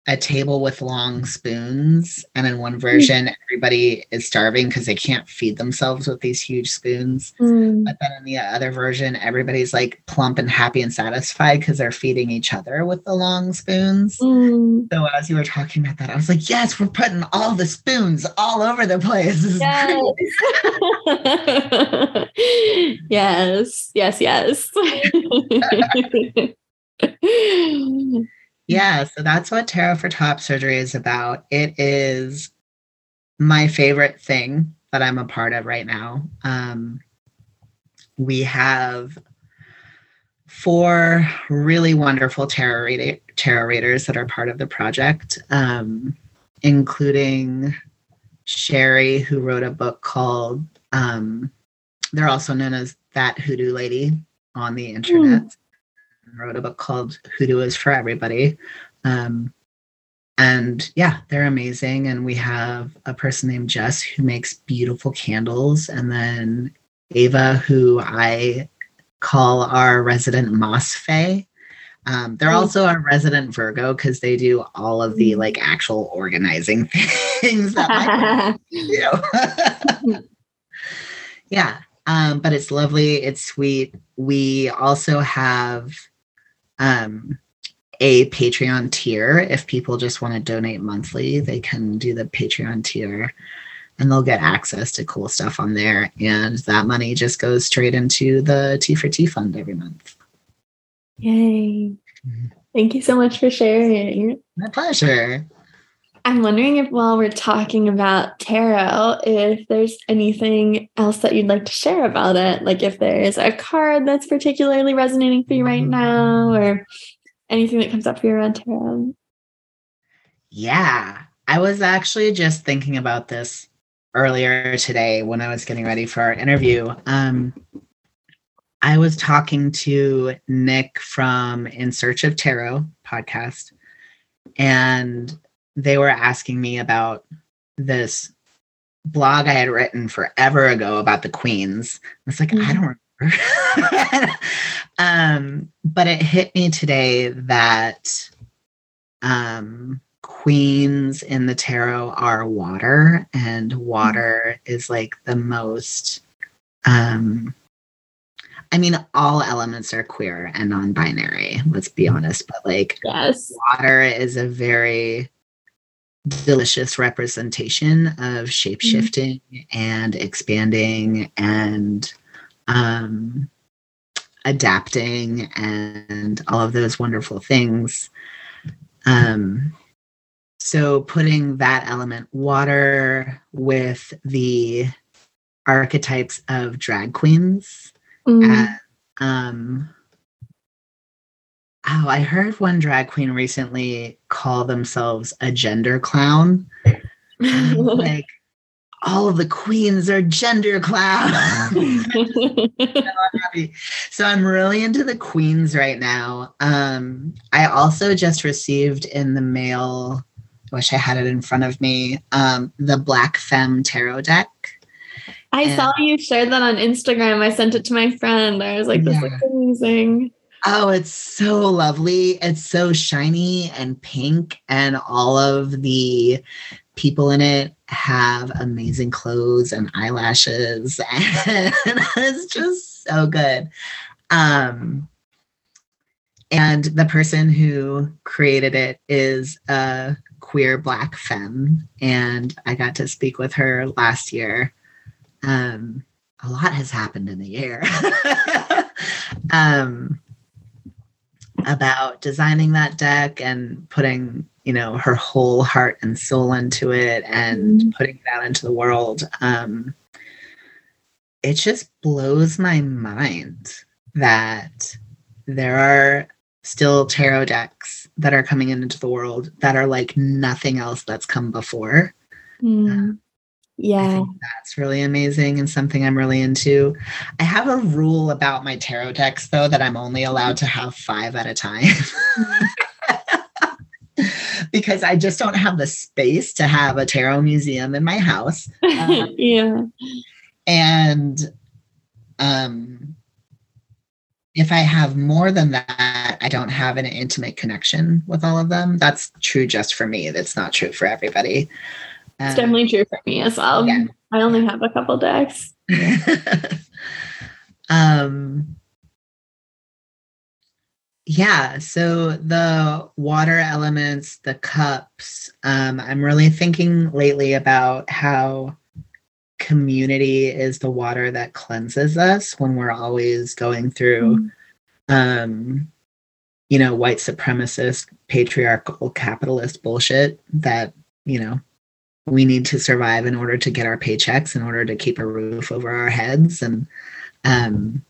a 0.08 0.16
table 0.16 0.62
with 0.62 0.80
long 0.80 1.26
spoons, 1.26 2.24
and 2.34 2.46
in 2.46 2.58
one 2.58 2.78
version, 2.78 3.30
everybody 3.44 4.04
is 4.10 4.26
starving 4.26 4.68
because 4.68 4.86
they 4.86 4.94
can't 4.94 5.28
feed 5.28 5.58
themselves 5.58 6.08
with 6.08 6.20
these 6.20 6.40
huge 6.40 6.70
spoons. 6.70 7.34
Mm. 7.38 7.84
But 7.84 7.96
then 8.00 8.10
in 8.18 8.24
the 8.24 8.38
other 8.38 8.72
version, 8.72 9.16
everybody's 9.16 9.74
like 9.74 10.02
plump 10.06 10.38
and 10.38 10.50
happy 10.50 10.80
and 10.80 10.92
satisfied 10.92 11.60
because 11.60 11.78
they're 11.78 11.92
feeding 11.92 12.30
each 12.30 12.54
other 12.54 12.86
with 12.86 13.04
the 13.04 13.14
long 13.14 13.52
spoons. 13.52 14.18
Mm. 14.18 14.88
So 14.92 15.06
as 15.16 15.28
you 15.28 15.36
were 15.36 15.44
talking 15.44 15.84
about 15.84 15.98
that, 15.98 16.10
I 16.10 16.16
was 16.16 16.28
like, 16.28 16.48
yes, 16.48 16.80
we're 16.80 16.88
putting 16.88 17.22
all 17.32 17.54
the 17.54 17.66
spoons 17.66 18.26
all 18.38 18.62
over 18.62 18.86
the 18.86 18.98
place. 18.98 19.60
Yes. 23.10 23.90
yes, 23.94 24.20
yes, 24.20 24.20
yes. 24.20 24.70
Yeah, 28.70 29.02
so 29.02 29.24
that's 29.24 29.50
what 29.50 29.66
Tarot 29.66 29.96
for 29.96 30.08
Top 30.08 30.38
Surgery 30.38 30.78
is 30.78 30.94
about. 30.94 31.44
It 31.50 31.74
is 31.76 32.52
my 33.36 33.66
favorite 33.66 34.20
thing 34.20 34.76
that 34.92 35.02
I'm 35.02 35.18
a 35.18 35.24
part 35.24 35.52
of 35.52 35.66
right 35.66 35.84
now. 35.84 36.22
Um, 36.44 37.00
we 38.16 38.44
have 38.44 39.18
four 40.46 41.28
really 41.48 41.94
wonderful 41.94 42.46
tarot, 42.46 43.16
tarot 43.34 43.66
readers 43.66 44.06
that 44.06 44.16
are 44.16 44.26
part 44.26 44.48
of 44.48 44.58
the 44.58 44.68
project, 44.68 45.36
um, 45.50 46.16
including 46.62 47.74
Sherry, 48.44 49.18
who 49.18 49.40
wrote 49.40 49.64
a 49.64 49.72
book 49.72 50.00
called, 50.02 50.64
um, 50.92 51.50
they're 52.12 52.28
also 52.28 52.54
known 52.54 52.74
as 52.74 52.96
That 53.14 53.36
Hoodoo 53.36 53.72
Lady 53.72 54.12
on 54.54 54.76
the 54.76 54.86
internet. 54.86 55.42
Mm 55.42 55.56
wrote 56.38 56.56
a 56.56 56.60
book 56.60 56.76
called 56.76 57.18
Hoodoo 57.38 57.60
is 57.60 57.76
for 57.76 57.92
Everybody. 57.92 58.56
Um, 59.04 59.52
and 60.38 60.90
yeah, 60.96 61.18
they're 61.28 61.44
amazing. 61.44 62.08
And 62.08 62.24
we 62.24 62.34
have 62.36 62.96
a 63.04 63.12
person 63.12 63.48
named 63.50 63.68
Jess 63.68 64.00
who 64.00 64.22
makes 64.22 64.54
beautiful 64.54 65.12
candles. 65.12 65.88
And 65.88 66.10
then 66.10 66.74
Ava, 67.10 67.56
who 67.56 68.00
I 68.00 68.68
call 69.20 69.62
our 69.62 70.02
resident 70.02 70.52
Moss 70.52 70.94
Fae. 70.94 71.46
Um, 72.06 72.36
they're 72.38 72.50
oh. 72.50 72.56
also 72.56 72.86
a 72.86 72.98
resident 72.98 73.54
Virgo 73.54 73.92
because 73.92 74.20
they 74.20 74.36
do 74.36 74.64
all 74.74 75.02
of 75.02 75.16
the 75.16 75.34
like 75.34 75.58
actual 75.60 76.10
organizing 76.12 76.86
things 77.40 77.74
that 77.74 78.58
do. 78.70 80.18
yeah, 81.50 81.80
um, 82.06 82.40
but 82.40 82.54
it's 82.54 82.70
lovely. 82.70 83.16
It's 83.16 83.44
sweet. 83.44 83.94
We 84.16 84.70
also 84.70 85.20
have 85.20 85.92
um, 86.80 87.38
a 88.00 88.28
Patreon 88.30 88.90
tier. 88.90 89.38
If 89.38 89.66
people 89.66 89.98
just 89.98 90.20
want 90.20 90.34
to 90.34 90.40
donate 90.40 90.80
monthly, 90.80 91.38
they 91.38 91.60
can 91.60 91.98
do 91.98 92.14
the 92.14 92.24
Patreon 92.24 92.82
tier 92.82 93.32
and 93.98 94.10
they'll 94.10 94.22
get 94.22 94.40
access 94.40 94.90
to 94.92 95.04
cool 95.04 95.28
stuff 95.28 95.60
on 95.60 95.74
there. 95.74 96.10
And 96.18 96.58
that 96.60 96.86
money 96.86 97.14
just 97.14 97.38
goes 97.38 97.66
straight 97.66 97.94
into 97.94 98.40
the 98.40 98.78
T 98.80 98.94
for 98.94 99.08
T 99.08 99.26
fund 99.26 99.56
every 99.56 99.74
month. 99.74 100.16
Yay. 101.18 101.92
Mm-hmm. 102.26 102.46
Thank 102.74 102.94
you 102.94 103.02
so 103.02 103.14
much 103.14 103.38
for 103.38 103.50
sharing. 103.50 104.40
My 104.56 104.68
pleasure. 104.68 105.46
I'm 106.30 106.42
wondering 106.42 106.76
if 106.76 106.88
while 106.90 107.18
we're 107.18 107.28
talking 107.28 107.88
about 107.88 108.38
tarot, 108.38 109.18
if 109.24 109.66
there's 109.66 109.98
anything 110.08 110.88
else 110.96 111.18
that 111.18 111.34
you'd 111.34 111.48
like 111.48 111.64
to 111.64 111.72
share 111.72 112.04
about 112.04 112.36
it, 112.36 112.62
like 112.62 112.84
if 112.84 113.00
there's 113.00 113.36
a 113.36 113.50
card 113.50 114.06
that's 114.06 114.28
particularly 114.28 114.94
resonating 114.94 115.42
for 115.42 115.54
you 115.54 115.64
right 115.64 115.84
now, 115.84 116.54
or 116.54 116.86
anything 117.48 117.80
that 117.80 117.90
comes 117.90 118.06
up 118.06 118.20
for 118.20 118.28
you 118.28 118.34
around 118.34 118.54
tarot. 118.54 119.12
Yeah, 120.50 121.22
I 121.48 121.58
was 121.58 121.82
actually 121.82 122.30
just 122.30 122.64
thinking 122.64 122.96
about 122.96 123.26
this 123.26 123.68
earlier 124.14 124.76
today 124.76 125.24
when 125.24 125.40
I 125.40 125.48
was 125.48 125.64
getting 125.64 125.84
ready 125.84 126.06
for 126.06 126.22
our 126.22 126.32
interview. 126.32 126.94
Um, 127.06 127.52
I 128.82 128.98
was 128.98 129.16
talking 129.16 129.72
to 129.72 130.36
Nick 130.46 131.00
from 131.00 131.66
In 131.66 131.90
Search 131.90 132.22
of 132.22 132.36
Tarot 132.36 132.86
podcast, 133.04 133.72
and 134.56 135.36
they 135.82 135.98
were 135.98 136.08
asking 136.08 136.60
me 136.60 136.78
about 136.78 137.24
this 137.76 138.32
blog 139.04 139.46
I 139.46 139.52
had 139.52 139.70
written 139.70 140.08
forever 140.08 140.66
ago 140.68 140.98
about 140.98 141.22
the 141.22 141.28
queens. 141.28 142.00
It's 142.26 142.40
like, 142.40 142.50
mm-hmm. 142.50 142.70
I 142.70 142.74
don't 142.74 142.98
remember. 143.18 144.32
um, 144.98 145.72
but 145.84 146.06
it 146.06 146.22
hit 146.22 146.54
me 146.54 146.70
today 146.70 147.28
that 147.28 148.30
um, 149.22 150.00
queens 150.22 151.22
in 151.22 151.46
the 151.46 151.54
tarot 151.54 152.10
are 152.10 152.46
water, 152.46 153.26
and 153.32 153.72
water 153.74 154.56
mm-hmm. 154.66 154.72
is 154.72 154.90
like 154.90 155.16
the 155.24 155.36
most. 155.36 156.22
Um, 156.86 157.54
I 158.72 158.78
mean, 158.78 159.04
all 159.14 159.42
elements 159.42 159.92
are 159.92 160.04
queer 160.04 160.52
and 160.54 160.70
non 160.70 160.92
binary, 160.92 161.60
let's 161.68 161.88
be 161.88 162.08
honest, 162.08 162.46
but 162.46 162.64
like, 162.64 163.00
yes. 163.04 163.52
water 163.72 164.00
is 164.02 164.36
a 164.36 164.46
very 164.46 165.28
delicious 166.44 166.98
representation 166.98 168.08
of 168.18 168.50
shape 168.50 168.80
shifting 168.80 169.40
mm-hmm. 169.52 169.78
and 169.78 170.14
expanding 170.14 171.30
and 171.36 172.12
um, 172.68 173.48
adapting 174.44 175.50
and 175.56 176.42
all 176.48 176.60
of 176.60 176.72
those 176.72 176.98
wonderful 176.98 177.40
things. 177.40 178.10
Um, 179.06 179.76
so 180.58 181.02
putting 181.02 181.56
that 181.56 181.88
element, 181.88 182.28
water, 182.32 183.42
with 183.52 184.12
the 184.24 184.86
archetypes 185.66 186.42
of 186.48 186.78
drag 186.78 187.14
queens. 187.14 187.92
Mm. 188.28 188.48
At, 188.50 188.80
um, 189.20 189.88
oh, 191.90 192.08
I 192.08 192.20
heard 192.20 192.58
one 192.60 192.78
drag 192.78 193.08
queen 193.08 193.32
recently 193.32 194.18
call 194.28 194.64
themselves 194.64 195.32
a 195.40 195.50
gender 195.50 195.98
clown. 195.98 196.68
like, 197.40 198.26
all 199.02 199.28
of 199.28 199.36
the 199.36 199.46
queens 199.46 200.10
are 200.10 200.22
gender 200.22 200.78
clowns. 200.78 202.06
so 204.10 204.24
I'm 204.24 204.44
really 204.44 204.84
into 204.84 205.04
the 205.04 205.16
queens 205.16 205.74
right 205.74 205.98
now. 205.98 206.54
Um, 206.60 207.34
I 207.52 207.66
also 207.66 208.14
just 208.14 208.44
received 208.44 209.06
in 209.06 209.34
the 209.34 209.40
mail, 209.40 210.22
I 210.72 210.76
wish 210.76 210.92
I 210.92 210.96
had 210.96 211.16
it 211.16 211.26
in 211.26 211.40
front 211.40 211.64
of 211.64 211.80
me, 211.80 212.22
um, 212.32 212.72
the 212.78 212.98
Black 212.98 213.38
Femme 213.38 213.82
Tarot 213.82 214.20
deck. 214.22 214.48
I 215.52 215.62
and, 215.62 215.76
saw 215.76 215.92
you 215.98 216.18
shared 216.18 216.52
that 216.52 216.62
on 216.62 216.76
Instagram. 216.76 217.40
I 217.40 217.50
sent 217.50 217.74
it 217.74 217.84
to 217.86 217.94
my 217.94 218.16
friend. 218.18 218.62
I 218.62 218.78
was 218.78 218.86
like, 218.86 219.02
this 219.02 219.14
yeah. 219.14 219.20
looks 219.20 219.42
amazing. 219.42 220.30
Oh, 220.66 220.90
it's 220.90 221.12
so 221.12 221.60
lovely. 221.60 222.32
It's 222.42 222.64
so 222.64 222.92
shiny 222.92 223.70
and 223.70 224.00
pink, 224.02 224.58
and 224.68 224.96
all 225.08 225.38
of 225.38 225.82
the 225.82 226.42
people 226.96 227.30
in 227.30 227.40
it 227.40 227.74
have 227.88 228.50
amazing 228.60 229.10
clothes 229.10 229.72
and 229.72 229.90
eyelashes, 229.94 231.00
and 231.46 231.74
it's 232.16 232.46
just 232.46 233.04
so 233.04 233.26
good. 233.26 233.70
Um, 234.30 235.08
and 236.50 236.84
the 236.84 237.06
person 237.06 237.48
who 237.48 238.12
created 238.24 238.74
it 238.74 239.00
is 239.08 239.58
a 239.68 240.16
queer 240.40 240.76
black 240.76 241.16
femme, 241.16 241.88
and 242.02 242.54
I 242.66 242.74
got 242.74 242.96
to 242.96 243.08
speak 243.08 243.38
with 243.38 243.54
her 243.54 243.88
last 243.96 244.32
year. 244.32 244.74
Um, 245.42 246.04
a 246.42 246.50
lot 246.50 246.72
has 246.72 246.90
happened 246.90 247.28
in 247.28 247.38
the 247.38 247.48
year. 247.48 247.82
um, 249.52 250.20
about 251.66 252.20
designing 252.20 252.72
that 252.72 252.98
deck 252.98 253.40
and 253.40 253.88
putting 253.90 254.46
you 254.64 254.72
know 254.72 254.96
her 254.98 255.14
whole 255.14 255.62
heart 255.62 255.98
and 256.02 256.18
soul 256.18 256.52
into 256.52 256.92
it 256.92 257.24
and 257.26 257.80
mm-hmm. 257.80 257.90
putting 257.90 258.16
it 258.16 258.22
out 258.32 258.44
into 258.44 258.64
the 258.64 258.72
world 258.72 259.28
um 259.40 259.94
it 261.42 261.54
just 261.54 261.90
blows 262.02 262.58
my 262.58 262.80
mind 262.80 263.72
that 264.14 264.96
there 265.46 265.78
are 265.78 266.28
still 266.62 267.06
tarot 267.06 267.46
decks 267.46 268.08
that 268.18 268.34
are 268.34 268.42
coming 268.42 268.68
into 268.68 269.00
the 269.00 269.08
world 269.08 269.50
that 269.60 269.76
are 269.76 269.86
like 269.86 270.16
nothing 270.16 270.78
else 270.78 271.04
that's 271.04 271.26
come 271.26 271.50
before 271.50 272.14
mm. 272.62 273.18
Yeah. 273.82 274.24
that's 274.42 274.76
really 274.76 275.00
amazing 275.00 275.58
and 275.58 275.68
something 275.68 276.04
I'm 276.04 276.16
really 276.16 276.42
into. 276.42 276.94
I 277.38 277.44
have 277.44 277.66
a 277.66 277.78
rule 277.78 278.30
about 278.30 278.62
my 278.62 278.76
tarot 278.76 279.12
decks, 279.12 279.48
though, 279.48 279.68
that 279.68 279.80
I'm 279.80 279.96
only 279.96 280.22
allowed 280.22 280.58
to 280.58 280.66
have 280.66 280.94
five 280.94 281.34
at 281.34 281.46
a 281.46 281.54
time. 281.54 281.94
because 284.72 285.02
I 285.02 285.16
just 285.16 285.38
don't 285.38 285.56
have 285.56 285.78
the 285.78 285.86
space 285.86 286.52
to 286.54 286.64
have 286.64 286.98
a 286.98 287.06
tarot 287.06 287.40
museum 287.40 287.94
in 287.94 288.04
my 288.04 288.18
house. 288.18 288.68
Um, 288.82 289.34
yeah. 289.38 289.82
And 290.66 291.40
um, 292.38 293.16
if 294.54 294.72
I 294.72 294.80
have 294.80 295.16
more 295.16 295.50
than 295.50 295.70
that, 295.70 296.38
I 296.40 296.48
don't 296.50 296.68
have 296.68 296.98
an 296.98 297.06
intimate 297.06 297.56
connection 297.56 298.22
with 298.26 298.44
all 298.44 298.58
of 298.58 298.68
them. 298.68 298.98
That's 298.98 299.32
true 299.40 299.66
just 299.66 299.94
for 299.94 300.06
me. 300.06 300.30
That's 300.30 300.54
not 300.54 300.72
true 300.74 300.92
for 300.92 301.06
everybody. 301.06 301.68
It's 302.40 302.54
definitely 302.54 302.88
true 302.88 303.04
for 303.08 303.20
me 303.26 303.42
as 303.42 303.56
well. 303.56 303.86
Yeah. 303.86 304.04
I 304.32 304.42
only 304.42 304.64
have 304.64 304.82
a 304.82 304.88
couple 304.88 305.16
decks. 305.18 305.74
um 307.90 308.76
yeah, 311.26 311.78
so 311.78 312.32
the 312.32 313.08
water 313.16 313.58
elements, 313.58 314.38
the 314.38 314.54
cups, 314.54 315.52
um, 315.62 316.00
I'm 316.00 316.24
really 316.24 316.48
thinking 316.48 317.12
lately 317.12 317.52
about 317.52 318.10
how 318.10 318.76
community 319.60 320.46
is 320.46 320.80
the 320.80 320.90
water 320.90 321.30
that 321.30 321.52
cleanses 321.52 322.18
us 322.18 322.58
when 322.58 322.74
we're 322.74 322.90
always 322.90 323.54
going 323.54 323.90
through 323.90 324.50
mm-hmm. 325.08 325.14
um 325.14 325.92
you 326.70 326.78
know 326.78 326.94
white 326.94 327.18
supremacist 327.18 328.08
patriarchal 328.26 329.10
capitalist 329.10 329.82
bullshit 329.82 330.40
that 330.52 330.94
you 331.26 331.38
know 331.38 331.60
we 332.26 332.44
need 332.44 332.66
to 332.66 332.78
survive 332.78 333.26
in 333.26 333.34
order 333.34 333.56
to 333.56 333.70
get 333.70 333.86
our 333.86 333.98
paychecks, 333.98 334.54
in 334.54 334.62
order 334.62 334.84
to 334.84 334.96
keep 334.96 335.18
a 335.18 335.26
roof 335.26 335.72
over 335.72 335.90
our 335.90 336.10
heads. 336.10 336.62
And 336.62 336.86
um, 337.44 338.04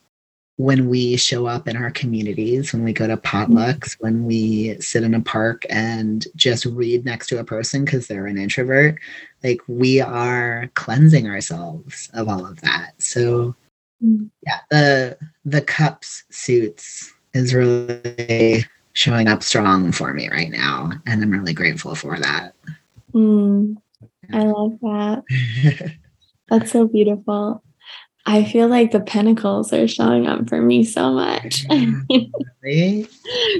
when 0.56 0.88
we 0.88 1.16
show 1.16 1.46
up 1.46 1.68
in 1.68 1.76
our 1.76 1.90
communities, 1.90 2.72
when 2.72 2.84
we 2.84 2.92
go 2.92 3.06
to 3.06 3.16
potlucks, 3.16 3.96
when 4.00 4.24
we 4.26 4.78
sit 4.80 5.02
in 5.02 5.14
a 5.14 5.20
park 5.20 5.64
and 5.70 6.26
just 6.36 6.66
read 6.66 7.04
next 7.04 7.28
to 7.28 7.38
a 7.38 7.44
person 7.44 7.84
because 7.84 8.06
they're 8.06 8.26
an 8.26 8.36
introvert, 8.36 8.98
like 9.42 9.60
we 9.68 10.00
are 10.00 10.70
cleansing 10.74 11.26
ourselves 11.26 12.10
of 12.12 12.28
all 12.28 12.44
of 12.44 12.60
that. 12.60 12.92
So 12.98 13.54
yeah, 14.00 14.60
the 14.70 15.18
the 15.44 15.62
cups 15.62 16.24
suits 16.30 17.12
is 17.32 17.54
really 17.54 18.64
showing 18.92 19.28
up 19.28 19.42
strong 19.42 19.92
for 19.92 20.12
me 20.12 20.28
right 20.28 20.50
now. 20.50 20.90
And 21.06 21.22
I'm 21.22 21.30
really 21.30 21.54
grateful 21.54 21.94
for 21.94 22.18
that. 22.18 22.54
Mm. 23.14 23.76
I 24.32 24.42
love 24.44 24.78
that. 24.80 25.24
That's 26.48 26.72
so 26.72 26.86
beautiful. 26.86 27.62
I 28.26 28.44
feel 28.44 28.68
like 28.68 28.90
the 28.90 29.00
pentacles 29.00 29.72
are 29.72 29.88
showing 29.88 30.26
up 30.26 30.48
for 30.48 30.60
me 30.60 30.84
so 30.84 31.12
much. 31.12 31.64
really? 32.62 33.08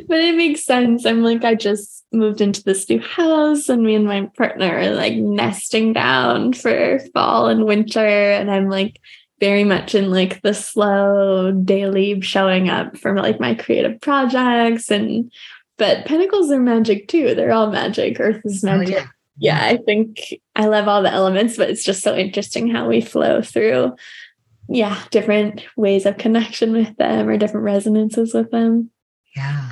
but 0.07 0.19
it 0.19 0.37
makes 0.37 0.65
sense. 0.65 1.07
I'm 1.07 1.23
like, 1.23 1.45
I 1.45 1.55
just 1.55 2.05
moved 2.13 2.41
into 2.41 2.63
this 2.63 2.89
new 2.89 3.01
house, 3.01 3.69
and 3.69 3.83
me 3.83 3.95
and 3.95 4.05
my 4.05 4.31
partner 4.37 4.79
are 4.79 4.91
like 4.91 5.15
nesting 5.15 5.93
down 5.95 6.53
for 6.53 6.99
fall 7.15 7.47
and 7.49 7.65
winter. 7.65 8.07
And 8.07 8.51
I'm 8.51 8.69
like 8.69 9.01
very 9.41 9.65
much 9.65 9.95
in 9.95 10.11
like 10.11 10.43
the 10.43 10.53
slow 10.53 11.53
daily 11.53 12.21
showing 12.21 12.69
up 12.69 12.99
for 12.99 13.17
like 13.17 13.41
my 13.41 13.55
creative 13.55 14.01
projects. 14.03 14.91
And 14.91 15.33
but 15.79 16.05
pentacles 16.05 16.51
are 16.51 16.61
magic 16.61 17.09
too. 17.09 17.35
They're 17.35 17.53
all 17.53 17.71
magic. 17.71 18.21
Earth 18.21 18.43
is 18.45 18.63
oh, 18.63 18.67
magic. 18.77 18.95
Oh, 18.95 18.99
yeah 18.99 19.07
yeah, 19.39 19.61
I 19.63 19.79
think 19.79 20.35
I 20.55 20.67
love 20.67 20.89
all 20.89 21.03
the 21.03 21.13
elements, 21.13 21.57
but 21.57 21.71
it's 21.71 21.85
just 21.85 22.03
so 22.03 22.15
interesting 22.15 22.69
how 22.69 22.89
we 22.89 23.01
flow 23.01 23.43
through, 23.43 23.97
yeah, 24.69 25.03
different 25.11 25.65
ways 25.77 26.07
of 26.07 26.19
connection 26.19 26.73
with 26.73 26.97
them 26.97 27.29
or 27.29 27.37
different 27.37 27.65
resonances 27.65 28.35
with 28.35 28.51
them. 28.51 28.91
Yeah. 29.35 29.71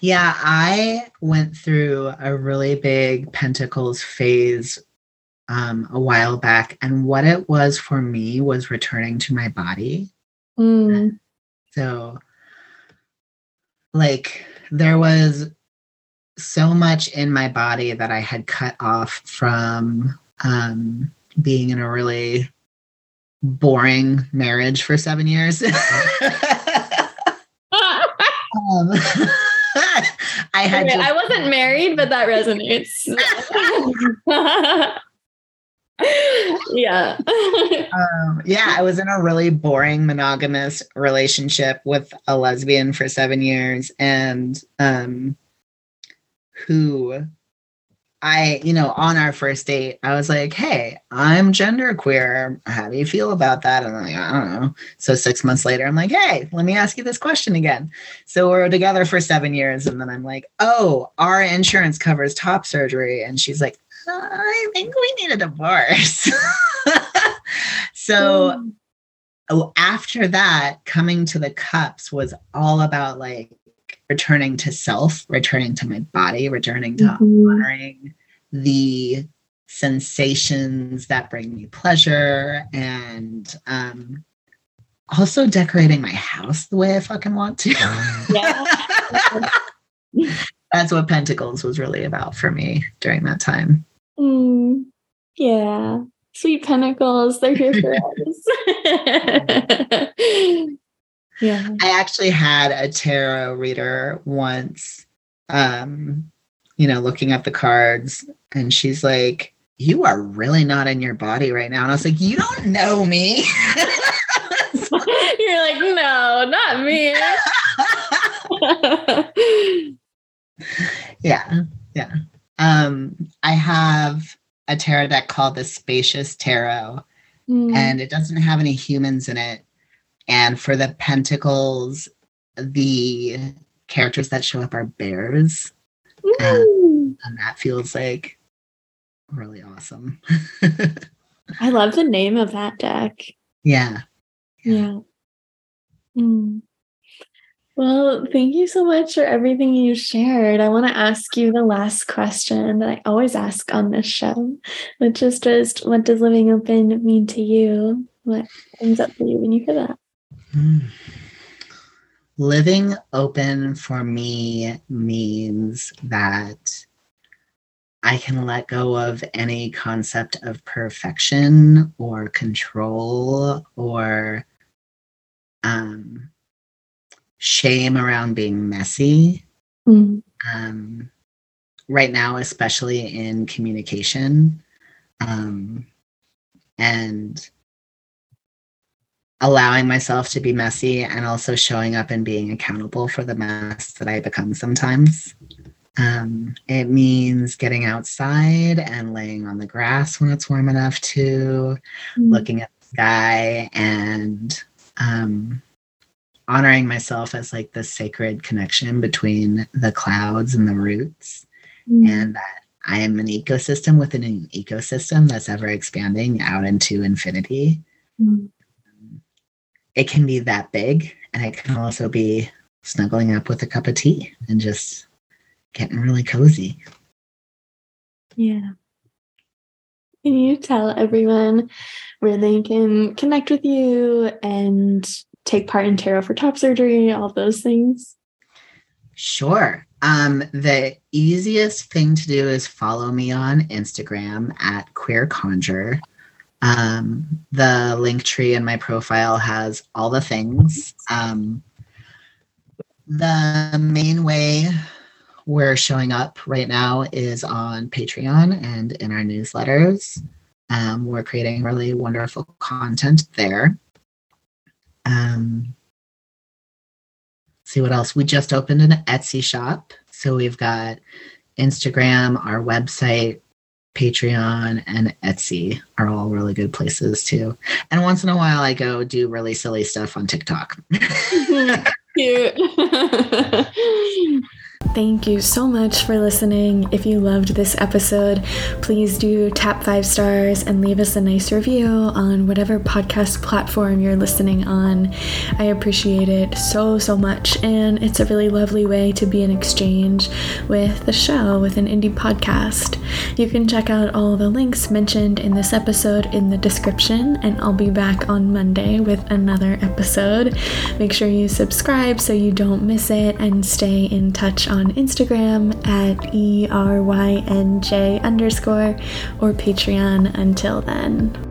Yeah, 0.00 0.34
I 0.38 1.10
went 1.20 1.54
through 1.56 2.14
a 2.18 2.34
really 2.36 2.74
big 2.74 3.32
pentacles 3.32 4.02
phase 4.02 4.78
um, 5.48 5.88
a 5.92 6.00
while 6.00 6.38
back. 6.38 6.78
And 6.80 7.04
what 7.04 7.24
it 7.24 7.48
was 7.48 7.78
for 7.78 8.00
me 8.00 8.40
was 8.40 8.70
returning 8.70 9.18
to 9.18 9.34
my 9.34 9.48
body. 9.48 10.08
Mm. 10.58 11.18
So, 11.72 12.18
like, 13.92 14.46
there 14.70 14.98
was 14.98 15.50
so 16.42 16.74
much 16.74 17.08
in 17.08 17.32
my 17.32 17.48
body 17.48 17.92
that 17.92 18.10
I 18.10 18.20
had 18.20 18.46
cut 18.46 18.76
off 18.80 19.22
from 19.24 20.18
um, 20.44 21.10
being 21.40 21.70
in 21.70 21.78
a 21.78 21.90
really 21.90 22.50
boring 23.42 24.26
marriage 24.32 24.82
for 24.82 24.96
seven 24.96 25.26
years. 25.26 25.62
um, 25.62 25.72
I 30.54 30.66
had. 30.66 30.88
Just, 30.88 30.98
I 30.98 31.12
wasn't 31.12 31.48
married, 31.48 31.96
but 31.96 32.10
that 32.10 32.28
resonates. 32.28 33.06
yeah. 36.72 37.18
um, 37.92 38.42
yeah, 38.44 38.74
I 38.76 38.82
was 38.82 38.98
in 38.98 39.08
a 39.08 39.22
really 39.22 39.50
boring 39.50 40.06
monogamous 40.06 40.82
relationship 40.96 41.80
with 41.84 42.12
a 42.26 42.36
lesbian 42.36 42.92
for 42.92 43.08
seven 43.08 43.42
years, 43.42 43.92
and 43.98 44.62
um, 44.78 45.36
who 46.66 47.26
I, 48.22 48.60
you 48.62 48.74
know, 48.74 48.92
on 48.96 49.16
our 49.16 49.32
first 49.32 49.66
date, 49.66 49.98
I 50.02 50.14
was 50.14 50.28
like, 50.28 50.52
"Hey, 50.52 50.98
I'm 51.10 51.52
genderqueer. 51.52 52.60
How 52.66 52.90
do 52.90 52.96
you 52.98 53.06
feel 53.06 53.32
about 53.32 53.62
that?" 53.62 53.82
And 53.82 53.96
I'm 53.96 54.04
like, 54.04 54.16
"I 54.16 54.32
don't 54.32 54.60
know." 54.60 54.74
So 54.98 55.14
six 55.14 55.42
months 55.42 55.64
later, 55.64 55.86
I'm 55.86 55.94
like, 55.94 56.10
"Hey, 56.10 56.48
let 56.52 56.66
me 56.66 56.76
ask 56.76 56.98
you 56.98 57.04
this 57.04 57.16
question 57.16 57.54
again." 57.56 57.90
So 58.26 58.50
we're 58.50 58.68
together 58.68 59.06
for 59.06 59.20
seven 59.20 59.54
years, 59.54 59.86
and 59.86 60.00
then 60.00 60.10
I'm 60.10 60.22
like, 60.22 60.44
"Oh, 60.58 61.10
our 61.16 61.42
insurance 61.42 61.96
covers 61.96 62.34
top 62.34 62.66
surgery," 62.66 63.24
and 63.24 63.40
she's 63.40 63.60
like, 63.60 63.78
"I 64.06 64.66
think 64.74 64.94
we 64.94 65.14
need 65.22 65.32
a 65.32 65.36
divorce." 65.38 66.28
so 67.94 68.62
mm. 69.50 69.72
after 69.76 70.28
that, 70.28 70.80
coming 70.84 71.24
to 71.24 71.38
the 71.38 71.50
cups 71.50 72.12
was 72.12 72.34
all 72.52 72.82
about 72.82 73.18
like 73.18 73.50
returning 74.10 74.58
to 74.58 74.72
self, 74.72 75.24
returning 75.28 75.74
to 75.76 75.88
my 75.88 76.00
body, 76.00 76.48
returning 76.48 76.96
to 76.96 77.04
mm-hmm. 77.04 77.48
honoring 77.48 78.12
the 78.52 79.24
sensations 79.68 81.06
that 81.06 81.30
bring 81.30 81.54
me 81.54 81.66
pleasure 81.66 82.64
and 82.74 83.54
um, 83.68 84.24
also 85.16 85.46
decorating 85.46 86.00
my 86.00 86.10
house 86.10 86.66
the 86.66 86.76
way 86.76 86.96
I 86.96 87.00
fucking 87.00 87.36
want 87.36 87.56
to. 87.60 87.70
Yeah. 88.30 88.66
That's 90.72 90.92
what 90.92 91.06
Pentacles 91.06 91.62
was 91.62 91.78
really 91.78 92.02
about 92.02 92.34
for 92.34 92.50
me 92.50 92.84
during 92.98 93.22
that 93.24 93.40
time. 93.40 93.84
Mm, 94.18 94.86
yeah. 95.36 96.02
Sweet 96.32 96.64
Pentacles, 96.64 97.38
they're 97.40 97.54
here 97.54 97.74
for 97.74 97.94
us. 97.94 98.00
Yeah. 101.40 101.68
I 101.82 101.98
actually 101.98 102.30
had 102.30 102.70
a 102.70 102.88
tarot 102.88 103.54
reader 103.54 104.20
once, 104.24 105.06
um, 105.48 106.30
you 106.76 106.86
know, 106.86 107.00
looking 107.00 107.32
at 107.32 107.44
the 107.44 107.50
cards, 107.50 108.24
and 108.52 108.72
she's 108.72 109.02
like, 109.02 109.54
You 109.78 110.04
are 110.04 110.20
really 110.20 110.64
not 110.64 110.86
in 110.86 111.00
your 111.00 111.14
body 111.14 111.50
right 111.50 111.70
now. 111.70 111.82
And 111.82 111.90
I 111.90 111.94
was 111.94 112.04
like, 112.04 112.20
You 112.20 112.36
don't 112.36 112.66
know 112.66 113.04
me. 113.06 113.38
You're 115.38 115.62
like, 115.62 115.80
No, 115.80 116.44
not 116.50 116.84
me. 116.84 117.14
yeah. 121.22 121.62
Yeah. 121.94 122.12
Um, 122.58 123.16
I 123.42 123.52
have 123.52 124.36
a 124.68 124.76
tarot 124.76 125.08
deck 125.08 125.28
called 125.28 125.54
the 125.54 125.64
Spacious 125.64 126.36
Tarot, 126.36 127.02
mm. 127.48 127.74
and 127.74 128.00
it 128.00 128.10
doesn't 128.10 128.36
have 128.36 128.60
any 128.60 128.72
humans 128.72 129.28
in 129.28 129.38
it 129.38 129.64
and 130.28 130.60
for 130.60 130.76
the 130.76 130.94
pentacles, 130.98 132.08
the 132.56 133.54
characters 133.88 134.28
that 134.30 134.44
show 134.44 134.62
up 134.62 134.74
are 134.74 134.86
bears. 134.86 135.72
And, 136.38 137.18
and, 137.24 137.38
that 137.38 137.58
feels 137.58 137.94
like 137.94 138.38
really 139.30 139.62
awesome. 139.62 140.20
I 141.60 141.70
love 141.70 141.94
the 141.94 142.04
name 142.04 142.36
of 142.36 142.52
that 142.52 142.78
deck. 142.78 143.22
Yeah. 143.64 144.02
Yeah. 144.64 144.74
yeah. 144.74 146.22
Mm. 146.22 146.62
Well, 147.76 148.26
thank 148.30 148.54
you 148.54 148.66
so 148.66 148.84
much 148.84 149.14
for 149.14 149.24
everything 149.24 149.74
you 149.74 149.94
shared. 149.94 150.60
I 150.60 150.68
want 150.68 150.86
to 150.86 150.96
ask 150.96 151.34
you 151.36 151.50
the 151.50 151.64
last 151.64 152.06
question 152.08 152.80
that 152.80 152.88
I 152.88 153.02
always 153.06 153.34
ask 153.34 153.72
on 153.72 153.90
this 153.90 154.06
show, 154.06 154.54
which 154.98 155.22
is 155.22 155.40
just 155.40 155.86
what 155.88 156.04
does 156.04 156.20
living 156.20 156.52
open 156.52 157.02
mean 157.02 157.26
to 157.28 157.40
you? 157.40 158.06
What 158.24 158.46
comes 158.78 159.00
up 159.00 159.12
for 159.12 159.24
you 159.24 159.38
when 159.38 159.52
you 159.52 159.64
hear 159.64 159.74
that? 159.74 159.99
Living 162.38 162.94
open 163.12 163.74
for 163.74 164.02
me 164.02 164.80
means 164.88 165.92
that 166.04 166.86
I 168.02 168.16
can 168.16 168.46
let 168.46 168.66
go 168.66 168.96
of 168.96 169.22
any 169.34 169.70
concept 169.70 170.38
of 170.42 170.64
perfection 170.64 171.92
or 171.98 172.28
control 172.28 173.66
or 173.76 174.46
um, 175.62 176.30
shame 177.38 177.98
around 177.98 178.34
being 178.34 178.68
messy. 178.68 179.44
Mm. 179.86 180.22
Um, 180.54 181.10
right 181.88 182.10
now, 182.10 182.36
especially 182.36 183.00
in 183.00 183.44
communication. 183.46 184.62
Um, 185.20 185.86
and 186.78 187.50
allowing 189.40 189.86
myself 189.86 190.28
to 190.30 190.40
be 190.40 190.52
messy 190.52 191.02
and 191.02 191.24
also 191.24 191.54
showing 191.54 191.96
up 191.96 192.10
and 192.10 192.24
being 192.24 192.52
accountable 192.52 193.08
for 193.08 193.24
the 193.24 193.34
mess 193.34 193.92
that 193.92 194.08
I 194.08 194.20
become 194.20 194.52
sometimes. 194.54 195.34
Um, 195.98 196.54
it 196.68 196.84
means 196.84 197.56
getting 197.56 197.84
outside 197.84 198.78
and 198.78 199.14
laying 199.14 199.46
on 199.46 199.58
the 199.58 199.66
grass 199.66 200.20
when 200.20 200.30
it's 200.30 200.48
warm 200.48 200.68
enough 200.68 201.00
to, 201.00 201.76
mm. 202.18 202.30
looking 202.30 202.62
at 202.62 202.70
the 202.80 202.86
sky 202.86 203.70
and 203.72 204.62
um, 204.98 205.62
honoring 206.46 206.86
myself 206.86 207.34
as 207.34 207.52
like 207.52 207.72
the 207.72 207.84
sacred 207.84 208.42
connection 208.42 209.00
between 209.00 209.66
the 209.72 209.92
clouds 209.92 210.54
and 210.54 210.68
the 210.68 210.74
roots, 210.74 211.46
mm. 211.90 212.08
and 212.08 212.36
that 212.36 212.60
I 212.86 213.00
am 213.00 213.18
an 213.18 213.26
ecosystem 213.26 213.98
within 213.98 214.22
an 214.22 214.48
ecosystem 214.54 215.28
that's 215.28 215.48
ever 215.48 215.66
expanding 215.66 216.40
out 216.40 216.64
into 216.64 217.02
infinity. 217.02 217.80
Mm 218.20 218.50
it 219.94 220.08
can 220.08 220.26
be 220.26 220.38
that 220.40 220.72
big 220.72 221.14
and 221.32 221.44
it 221.44 221.56
can 221.56 221.76
also 221.76 222.08
be 222.08 222.50
snuggling 222.82 223.34
up 223.34 223.48
with 223.48 223.62
a 223.62 223.66
cup 223.66 223.86
of 223.86 223.94
tea 223.94 224.32
and 224.48 224.60
just 224.60 225.06
getting 225.72 226.00
really 226.00 226.22
cozy. 226.22 226.78
Yeah. 228.36 228.70
Can 230.24 230.34
you 230.34 230.56
tell 230.56 230.90
everyone 230.90 231.70
where 232.20 232.36
they 232.36 232.62
can 232.62 233.14
connect 233.14 233.50
with 233.50 233.64
you 233.64 234.30
and 234.42 235.08
take 235.44 235.66
part 235.66 235.86
in 235.86 235.96
tarot 235.96 236.22
for 236.22 236.34
top 236.34 236.58
surgery, 236.58 237.10
all 237.10 237.32
those 237.32 237.62
things? 237.62 238.16
Sure. 239.14 239.86
Um, 240.02 240.44
the 240.52 240.96
easiest 241.12 241.92
thing 241.92 242.14
to 242.14 242.26
do 242.26 242.48
is 242.48 242.66
follow 242.66 243.10
me 243.10 243.32
on 243.32 243.62
Instagram 243.64 244.54
at 244.60 244.92
Queer 244.94 245.26
Conjure. 245.26 246.00
Um, 246.62 247.46
the 247.52 247.96
link 247.98 248.22
tree 248.22 248.54
in 248.54 248.64
my 248.64 248.76
profile 248.76 249.38
has 249.38 249.82
all 249.94 250.10
the 250.10 250.20
things. 250.20 250.94
Um, 251.10 251.62
the 253.06 253.78
main 253.80 254.22
way 254.24 254.68
we're 255.46 255.76
showing 255.76 256.12
up 256.12 256.38
right 256.46 256.68
now 256.68 257.06
is 257.12 257.42
on 257.42 257.88
Patreon 257.88 258.62
and 258.62 258.92
in 258.92 259.10
our 259.10 259.22
newsletters. 259.22 260.22
Um, 260.68 261.06
we're 261.06 261.24
creating 261.24 261.64
really 261.64 261.94
wonderful 261.94 262.44
content 262.60 263.24
there. 263.36 263.76
Um, 265.04 265.74
see 267.64 267.80
what 267.80 267.90
else? 267.90 268.14
We 268.14 268.22
just 268.24 268.52
opened 268.52 268.82
an 268.82 269.02
Etsy 269.06 269.42
shop. 269.42 269.92
So 270.12 270.36
we've 270.36 270.56
got 270.56 271.00
Instagram, 271.58 272.44
our 272.44 272.62
website, 272.62 273.40
Patreon 273.94 274.82
and 274.86 275.14
Etsy 275.22 275.80
are 275.98 276.08
all 276.08 276.28
really 276.30 276.54
good 276.54 276.72
places 276.72 277.24
too. 277.24 277.56
And 277.90 278.02
once 278.02 278.22
in 278.22 278.30
a 278.30 278.36
while, 278.36 278.60
I 278.60 278.74
go 278.74 279.04
do 279.04 279.28
really 279.28 279.54
silly 279.54 279.84
stuff 279.84 280.16
on 280.16 280.26
TikTok. 280.26 280.78
Cute. 282.16 282.54
Thank 284.94 285.28
you 285.28 285.40
so 285.40 285.68
much 285.68 286.02
for 286.02 286.18
listening. 286.18 286.88
If 286.90 287.06
you 287.06 287.20
loved 287.20 287.54
this 287.54 287.76
episode, 287.78 288.42
please 288.82 289.18
do 289.18 289.48
tap 289.50 289.84
five 289.84 290.04
stars 290.04 290.64
and 290.64 290.80
leave 290.80 290.98
us 290.98 291.14
a 291.14 291.20
nice 291.20 291.52
review 291.52 291.86
on 291.86 292.48
whatever 292.48 292.80
podcast 292.80 293.40
platform 293.40 294.00
you're 294.00 294.16
listening 294.16 294.66
on. 294.66 295.14
I 295.58 295.64
appreciate 295.64 296.28
it 296.28 296.58
so, 296.58 296.98
so 296.98 297.16
much. 297.16 297.62
And 297.62 298.02
it's 298.02 298.18
a 298.18 298.24
really 298.24 298.48
lovely 298.48 298.84
way 298.84 299.12
to 299.12 299.26
be 299.26 299.42
in 299.42 299.52
exchange 299.52 300.28
with 300.66 301.06
the 301.06 301.12
show, 301.12 301.60
with 301.60 301.76
an 301.76 301.86
indie 301.86 302.12
podcast. 302.12 302.98
You 303.38 303.48
can 303.48 303.68
check 303.68 303.90
out 303.90 304.14
all 304.14 304.36
the 304.36 304.48
links 304.48 304.90
mentioned 304.90 305.38
in 305.38 305.54
this 305.54 305.72
episode 305.72 306.26
in 306.34 306.50
the 306.50 306.58
description, 306.58 307.36
and 307.42 307.60
I'll 307.60 307.72
be 307.72 307.90
back 307.90 308.28
on 308.28 308.52
Monday 308.52 308.98
with 308.98 309.30
another 309.30 309.78
episode. 309.82 310.58
Make 310.98 311.12
sure 311.12 311.28
you 311.28 311.48
subscribe 311.48 312.20
so 312.20 312.32
you 312.32 312.50
don't 312.50 312.82
miss 312.82 313.10
it 313.10 313.36
and 313.38 313.64
stay 313.64 314.06
in 314.06 314.32
touch 314.32 314.68
on 314.70 314.92
Instagram 314.94 315.74
at 315.86 316.16
ERYNJ 316.32 318.22
underscore 318.22 318.96
or 319.40 319.52
Patreon 319.52 320.32
until 320.38 320.80
then. 320.80 321.49